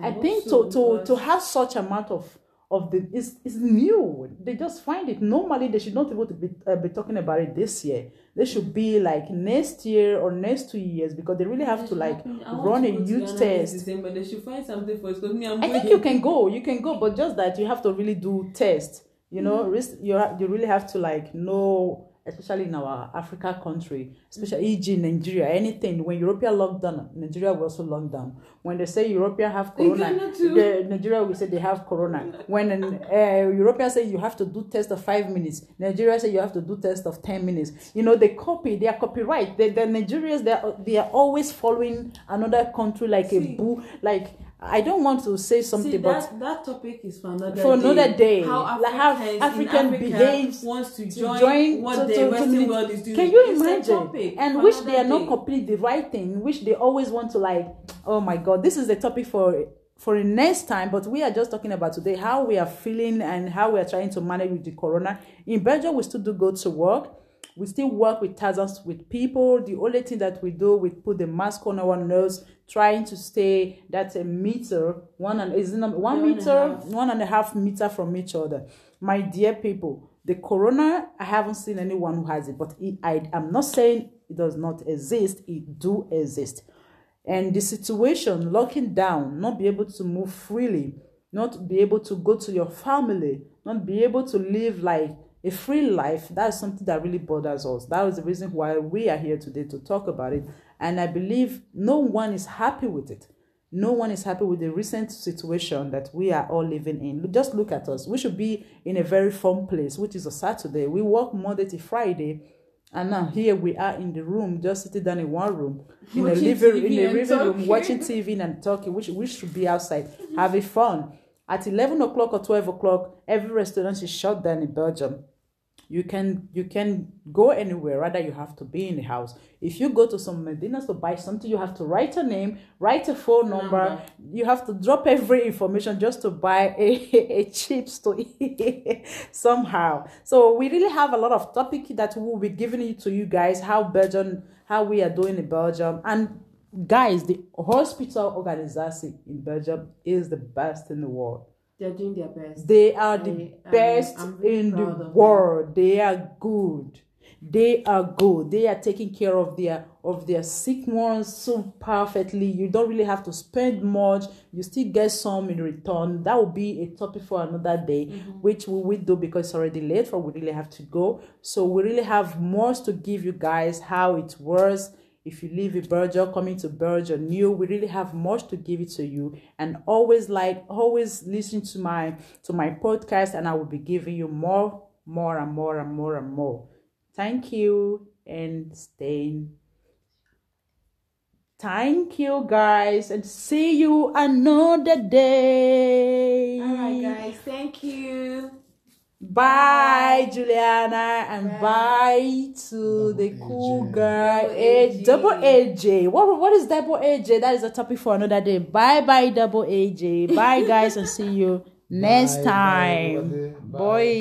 I, 0.00 0.12
think 0.12 0.44
to, 0.44 0.70
to, 0.70 1.02
to 1.04 1.16
have 1.16 1.42
such 1.42 1.76
amount 1.76 2.10
of 2.10 2.38
of 2.70 2.90
the 2.90 3.08
is 3.12 3.36
is 3.44 3.56
new. 3.56 4.30
They 4.42 4.54
just 4.54 4.84
find 4.84 5.08
it. 5.08 5.20
Normally, 5.20 5.68
they 5.68 5.78
should 5.80 5.94
not 5.94 6.08
be 6.08 6.14
able 6.14 6.26
to 6.26 6.34
be, 6.34 6.48
uh, 6.66 6.76
be 6.76 6.88
talking 6.88 7.16
about 7.16 7.40
it 7.40 7.54
this 7.54 7.84
year. 7.84 8.10
They 8.36 8.44
should 8.44 8.72
be 8.72 9.00
like 9.00 9.28
next 9.30 9.84
year 9.84 10.20
or 10.20 10.30
next 10.30 10.70
two 10.70 10.78
years 10.78 11.12
because 11.12 11.36
they 11.38 11.44
really 11.44 11.64
have 11.64 11.88
to 11.88 11.94
like 11.94 12.20
run 12.52 12.82
to 12.82 12.88
a 12.88 13.04
youth 13.04 13.36
test. 13.36 13.72
December. 13.72 14.12
They 14.12 14.24
should 14.24 14.44
find 14.44 14.64
something 14.64 15.00
for 15.00 15.10
us 15.10 15.20
me, 15.20 15.46
I'm 15.46 15.62
I 15.64 15.68
think 15.68 15.90
you 15.90 15.98
can 15.98 16.20
go, 16.20 16.46
you 16.46 16.60
can 16.62 16.80
go, 16.80 16.98
but 16.98 17.16
just 17.16 17.36
that 17.36 17.58
you 17.58 17.66
have 17.66 17.82
to 17.82 17.92
really 17.92 18.14
do 18.14 18.50
test. 18.54 19.04
You 19.30 19.42
know, 19.42 19.64
risk, 19.64 19.92
you 20.00 20.20
you 20.38 20.46
really 20.46 20.66
have 20.66 20.90
to 20.92 20.98
like 20.98 21.34
know, 21.34 22.09
especially 22.26 22.64
in 22.64 22.74
our 22.74 23.10
Africa 23.14 23.58
country, 23.62 24.12
especially 24.30 24.66
e.g. 24.66 24.96
Nigeria, 24.96 25.48
anything. 25.48 26.04
When 26.04 26.18
European 26.18 26.54
lockdown, 26.54 27.14
Nigeria 27.14 27.52
will 27.52 27.64
also 27.64 27.82
lock 27.82 28.10
down. 28.10 28.36
When 28.62 28.76
they 28.78 28.86
say 28.86 29.10
European 29.10 29.50
have 29.52 29.74
corona, 29.74 30.30
the, 30.32 30.86
Nigeria 30.88 31.22
will 31.22 31.34
say 31.34 31.46
they 31.46 31.58
have 31.58 31.86
corona. 31.86 32.20
When 32.46 32.70
an, 32.70 32.84
uh, 33.10 33.50
European 33.56 33.90
say 33.90 34.04
you 34.04 34.18
have 34.18 34.36
to 34.36 34.44
do 34.44 34.66
test 34.70 34.90
of 34.90 35.02
five 35.02 35.30
minutes, 35.30 35.64
Nigeria 35.78 36.20
say 36.20 36.30
you 36.30 36.40
have 36.40 36.52
to 36.52 36.60
do 36.60 36.76
test 36.76 37.06
of 37.06 37.22
ten 37.22 37.44
minutes. 37.46 37.72
You 37.94 38.02
know, 38.02 38.16
they 38.16 38.30
copy, 38.30 38.76
they 38.76 38.86
are 38.88 38.98
copyright. 38.98 39.56
The, 39.56 39.70
the 39.70 39.82
Nigerians, 39.82 40.44
they 40.44 40.52
are, 40.52 40.74
they 40.78 40.96
are 40.98 41.08
always 41.08 41.52
following 41.52 42.12
another 42.28 42.70
country 42.76 43.08
like 43.08 43.26
a 43.26 43.40
See. 43.40 43.54
boo. 43.56 43.82
Like 44.02 44.28
I 44.62 44.82
don't 44.82 45.02
want 45.02 45.24
to 45.24 45.38
say 45.38 45.62
something, 45.62 45.90
See, 45.92 45.96
but 45.98 46.20
that, 46.20 46.38
that 46.40 46.64
topic 46.66 47.00
is 47.04 47.18
for 47.18 47.28
another 47.28 47.62
For 47.62 47.76
day. 47.76 47.82
another 47.90 48.16
day. 48.16 48.42
How 48.42 48.78
Like 48.80 48.92
how 48.92 49.12
Africans 49.12 49.36
in 49.36 49.42
African 49.42 49.86
Africa 49.86 49.98
behaves 50.04 50.62
wants 50.62 50.96
to 50.96 51.04
to 51.06 51.10
join, 51.10 51.40
join 51.40 51.82
what 51.82 51.94
to- 51.96 52.04
the 52.06 52.14
to- 52.14 52.28
Western 52.30 52.68
world 52.68 52.90
is 52.90 53.02
doing. 53.02 53.16
Can 53.16 53.30
you 53.30 53.42
It's 53.46 53.60
imagine? 53.60 54.34
And 54.38 54.62
which 54.62 54.80
they 54.84 54.96
are 54.98 55.04
not 55.04 55.20
day. 55.20 55.26
completely 55.28 55.76
the 55.76 55.82
right 55.82 56.12
thing, 56.12 56.40
which 56.42 56.62
they 56.64 56.74
always 56.74 57.08
want 57.08 57.30
to 57.32 57.38
like, 57.38 57.68
oh 58.06 58.20
my 58.20 58.36
god, 58.36 58.62
this 58.62 58.76
is 58.76 58.86
the 58.86 58.96
topic 58.96 59.26
for 59.26 59.64
for 59.96 60.16
the 60.18 60.24
next 60.24 60.68
time, 60.68 60.90
but 60.90 61.06
we 61.06 61.22
are 61.22 61.30
just 61.30 61.50
talking 61.50 61.72
about 61.72 61.92
today 61.94 62.16
how 62.16 62.44
we 62.44 62.58
are 62.58 62.66
feeling 62.66 63.20
and 63.22 63.48
how 63.50 63.70
we 63.70 63.78
are 63.80 63.84
trying 63.84 64.08
to 64.10 64.20
manage 64.20 64.50
with 64.50 64.64
the 64.64 64.72
corona. 64.72 65.18
In 65.46 65.62
Belgium, 65.62 65.94
we 65.94 66.02
still 66.02 66.20
do 66.20 66.32
go 66.32 66.52
to 66.52 66.70
work. 66.70 67.08
We 67.56 67.66
still 67.66 67.90
work 67.90 68.20
with 68.20 68.36
thousands 68.36 68.80
with 68.84 69.08
people. 69.08 69.62
The 69.62 69.76
only 69.76 70.02
thing 70.02 70.18
that 70.18 70.42
we 70.42 70.50
do, 70.50 70.76
we 70.76 70.90
put 70.90 71.18
the 71.18 71.26
mask 71.26 71.66
on 71.66 71.78
our 71.78 71.96
nose, 71.96 72.44
trying 72.68 73.04
to 73.06 73.16
stay 73.16 73.82
that's 73.90 74.16
a 74.16 74.24
meter, 74.24 74.94
one 75.16 75.40
and 75.40 75.54
is 75.54 75.72
it 75.72 75.78
one 75.80 76.00
One 76.00 76.22
meter, 76.22 76.50
half. 76.50 76.84
one 76.86 77.10
and 77.10 77.20
a 77.20 77.26
half 77.26 77.54
meter 77.54 77.88
from 77.88 78.16
each 78.16 78.34
other. 78.34 78.66
My 79.00 79.20
dear 79.20 79.54
people, 79.54 80.10
the 80.24 80.36
corona, 80.36 81.08
I 81.18 81.24
haven't 81.24 81.54
seen 81.56 81.78
anyone 81.78 82.14
who 82.14 82.24
has 82.26 82.48
it, 82.48 82.56
but 82.56 82.74
it, 82.80 82.98
I 83.02 83.28
am 83.32 83.50
not 83.50 83.64
saying 83.64 84.10
it 84.28 84.36
does 84.36 84.56
not 84.56 84.86
exist. 84.86 85.40
It 85.48 85.78
do 85.78 86.08
exist, 86.12 86.62
and 87.26 87.52
the 87.52 87.60
situation, 87.60 88.52
locking 88.52 88.94
down, 88.94 89.40
not 89.40 89.58
be 89.58 89.66
able 89.66 89.86
to 89.86 90.04
move 90.04 90.32
freely, 90.32 90.94
not 91.32 91.66
be 91.68 91.80
able 91.80 92.00
to 92.00 92.14
go 92.16 92.36
to 92.36 92.52
your 92.52 92.70
family, 92.70 93.42
not 93.64 93.84
be 93.84 94.04
able 94.04 94.24
to 94.28 94.38
live 94.38 94.82
like 94.82 95.16
a 95.42 95.50
free 95.50 95.82
life. 95.82 96.28
That's 96.30 96.60
something 96.60 96.84
that 96.86 97.02
really 97.02 97.18
bothers 97.18 97.64
us. 97.64 97.86
That 97.86 98.06
is 98.08 98.16
the 98.16 98.22
reason 98.22 98.52
why 98.52 98.78
we 98.78 99.08
are 99.08 99.16
here 99.16 99.38
today 99.38 99.64
to 99.64 99.78
talk 99.78 100.06
about 100.06 100.32
it, 100.32 100.44
and 100.78 101.00
I 101.00 101.06
believe 101.06 101.62
no 101.74 101.98
one 101.98 102.32
is 102.32 102.46
happy 102.46 102.86
with 102.86 103.10
it. 103.10 103.26
No 103.72 103.92
one 103.92 104.10
is 104.10 104.24
happy 104.24 104.44
with 104.44 104.58
the 104.58 104.70
recent 104.70 105.12
situation 105.12 105.92
that 105.92 106.10
we 106.12 106.32
are 106.32 106.46
all 106.48 106.66
living 106.66 107.00
in. 107.04 107.32
Just 107.32 107.54
look 107.54 107.70
at 107.70 107.88
us. 107.88 108.04
We 108.06 108.18
should 108.18 108.36
be 108.36 108.66
in 108.84 108.96
a 108.96 109.04
very 109.04 109.30
fun 109.30 109.68
place, 109.68 109.96
which 109.96 110.16
is 110.16 110.26
a 110.26 110.30
Saturday. 110.32 110.88
We 110.88 111.02
work 111.02 111.32
Monday 111.32 111.66
to 111.66 111.78
Friday, 111.78 112.42
and 112.92 113.10
now 113.10 113.26
here 113.26 113.54
we 113.54 113.76
are 113.76 113.94
in 113.94 114.12
the 114.12 114.24
room, 114.24 114.60
just 114.60 114.82
sitting 114.82 115.04
down 115.04 115.20
in 115.20 115.30
one 115.30 115.56
room, 115.56 115.84
in 116.14 116.26
a 116.26 116.34
living 116.34 116.84
in 116.84 116.92
a 116.92 117.12
living 117.12 117.38
room, 117.38 117.66
watching 117.66 118.00
TV 118.00 118.38
and 118.40 118.60
talking. 118.62 118.92
Which 118.92 119.08
we 119.08 119.26
should 119.26 119.54
be 119.54 119.68
outside 119.68 120.08
having 120.36 120.62
fun. 120.62 121.12
At 121.48 121.66
eleven 121.66 122.02
o'clock 122.02 122.32
or 122.32 122.44
twelve 122.44 122.68
o'clock, 122.68 123.22
every 123.26 123.50
restaurant 123.50 124.02
is 124.02 124.10
shut 124.10 124.42
down 124.42 124.62
in 124.62 124.72
Belgium 124.72 125.24
you 125.88 126.04
can 126.04 126.48
you 126.52 126.64
can 126.64 127.12
go 127.32 127.50
anywhere. 127.50 128.00
Rather 128.00 128.20
you 128.20 128.32
have 128.32 128.54
to 128.56 128.64
be 128.64 128.88
in 128.88 128.96
the 128.96 129.02
house. 129.02 129.34
If 129.60 129.80
you 129.80 129.90
go 129.90 130.06
to 130.06 130.18
some 130.18 130.44
medinas 130.44 130.86
to 130.86 130.94
buy 130.94 131.16
something 131.16 131.50
you 131.50 131.58
have 131.58 131.74
to 131.78 131.84
write 131.84 132.16
a 132.16 132.22
name 132.22 132.58
write 132.78 133.08
a 133.08 133.14
phone 133.14 133.50
number. 133.50 134.00
you 134.32 134.44
have 134.44 134.64
to 134.66 134.74
drop 134.74 135.06
every 135.06 135.46
information 135.46 135.98
just 135.98 136.22
to 136.22 136.30
buy 136.30 136.74
a, 136.78 136.90
a 137.40 137.50
chips 137.50 137.98
to 138.00 138.24
eat 138.38 139.06
somehow. 139.32 140.06
So 140.24 140.54
we 140.54 140.70
really 140.70 140.90
have 140.90 141.12
a 141.12 141.16
lot 141.16 141.32
of 141.32 141.52
topic 141.52 141.88
that 141.96 142.16
we 142.16 142.22
will 142.22 142.38
be 142.38 142.48
giving 142.48 142.80
it 142.80 143.00
to 143.00 143.10
you 143.10 143.26
guys 143.26 143.60
how 143.60 143.84
belgium 143.84 144.42
how 144.66 144.84
we 144.84 145.02
are 145.02 145.10
doing 145.10 145.36
in 145.36 145.48
belgium. 145.48 146.00
And 146.04 146.40
guys 146.86 147.24
the 147.24 147.40
hospital 147.58 148.32
organization 148.36 149.18
in 149.26 149.40
belgium 149.40 149.88
is 150.04 150.28
the 150.28 150.36
best 150.36 150.90
in 150.90 151.00
the 151.00 151.08
world 151.08 151.49
They're 151.80 151.90
doing 151.90 152.14
their 152.14 152.28
best. 152.28 152.68
they 152.68 152.94
are 152.94 153.18
the 153.18 153.30
I- 153.30 153.34
I'm- 153.64 153.72
best 153.72 154.18
I'm 154.20 154.36
very 154.38 154.58
in 154.60 154.70
the 154.70 154.82
of 154.82 154.98
them. 154.98 155.14
world. 155.14 155.74
They 155.74 155.98
are 156.00 156.30
good. 156.38 157.00
They 157.42 157.82
are 157.84 158.04
good. 158.04 158.50
They 158.50 158.68
are 158.68 158.78
taking 158.78 159.14
care 159.14 159.34
of 159.34 159.56
their 159.56 159.86
of 160.04 160.26
their 160.26 160.42
sick 160.42 160.86
ones 160.86 161.34
so 161.34 161.62
perfectly. 161.80 162.44
You 162.46 162.68
don't 162.68 162.88
really 162.88 163.04
have 163.04 163.22
to 163.24 163.32
spend 163.32 163.82
much. 163.82 164.24
You 164.52 164.62
still 164.62 164.88
get 164.92 165.10
some 165.12 165.48
in 165.48 165.62
return. 165.62 166.22
That 166.22 166.36
will 166.36 166.52
be 166.52 166.82
a 166.82 166.86
topic 166.88 167.22
for 167.22 167.42
another 167.42 167.82
day, 167.86 168.06
mm-hmm. 168.06 168.30
which 168.42 168.68
we 168.68 168.80
will 168.82 168.98
do 168.98 169.16
because 169.16 169.46
it's 169.46 169.54
already 169.54 169.80
late. 169.80 170.08
For 170.08 170.18
we 170.18 170.32
really 170.38 170.52
have 170.52 170.68
to 170.70 170.82
go. 170.82 171.20
So 171.40 171.64
we 171.64 171.82
really 171.82 172.02
have 172.02 172.40
more 172.40 172.74
to 172.74 172.92
give 172.92 173.24
you 173.24 173.32
guys 173.32 173.80
how 173.80 174.16
it 174.16 174.36
works 174.38 174.90
if 175.24 175.42
you 175.42 175.50
live 175.52 175.76
in 175.76 175.84
Belgium, 175.84 176.32
coming 176.32 176.56
to 176.58 176.68
Belgium 176.68 177.28
new, 177.28 177.50
we 177.50 177.66
really 177.66 177.86
have 177.88 178.14
much 178.14 178.48
to 178.48 178.56
give 178.56 178.80
it 178.80 178.90
to 178.92 179.04
you. 179.04 179.36
And 179.58 179.78
always 179.86 180.28
like 180.28 180.64
always 180.68 181.22
listen 181.24 181.62
to 181.62 181.78
my 181.78 182.16
to 182.44 182.52
my 182.52 182.70
podcast 182.70 183.34
and 183.34 183.46
I 183.46 183.54
will 183.54 183.66
be 183.66 183.78
giving 183.78 184.16
you 184.16 184.28
more, 184.28 184.82
more 185.04 185.38
and 185.38 185.52
more 185.52 185.78
and 185.78 185.92
more 185.92 186.16
and 186.16 186.32
more. 186.32 186.68
Thank 187.14 187.52
you 187.52 188.08
and 188.26 188.76
stay. 188.76 189.44
Thank 191.58 192.18
you 192.18 192.46
guys 192.48 193.10
and 193.10 193.26
see 193.26 193.78
you 193.78 194.12
another 194.14 195.02
day. 195.02 196.58
All 196.60 196.74
right, 196.74 197.02
guys. 197.02 197.36
Thank 197.44 197.82
you. 197.82 198.59
Bye, 199.22 200.30
Juliana, 200.32 201.26
and 201.28 201.60
bye, 201.60 202.48
to 202.70 203.12
Double 203.12 203.14
the 203.14 203.36
cool 203.46 203.84
AJ. 203.84 203.92
girl, 203.92 204.42
Double 204.42 204.54
A 204.56 204.88
AJ. 204.88 205.04
double 205.04 205.30
AJ. 205.30 206.08
What 206.08 206.40
what 206.40 206.52
is 206.54 206.66
double 206.66 206.96
AJ? 206.96 207.40
That 207.42 207.54
is 207.54 207.62
a 207.62 207.68
topic 207.70 207.98
for 207.98 208.14
another 208.14 208.40
day. 208.40 208.58
Bye, 208.58 209.02
bye, 209.02 209.28
double 209.28 209.64
AJ. 209.64 210.34
Bye, 210.34 210.62
guys, 210.62 210.96
and 210.96 211.06
see 211.06 211.28
you 211.28 211.62
next 211.90 212.36
Bye, 212.36 212.44
bye, 212.44 212.50
time. 212.50 213.16
everybody. 213.16 213.48
Bye. 213.60 213.78
Boy. 213.78 214.06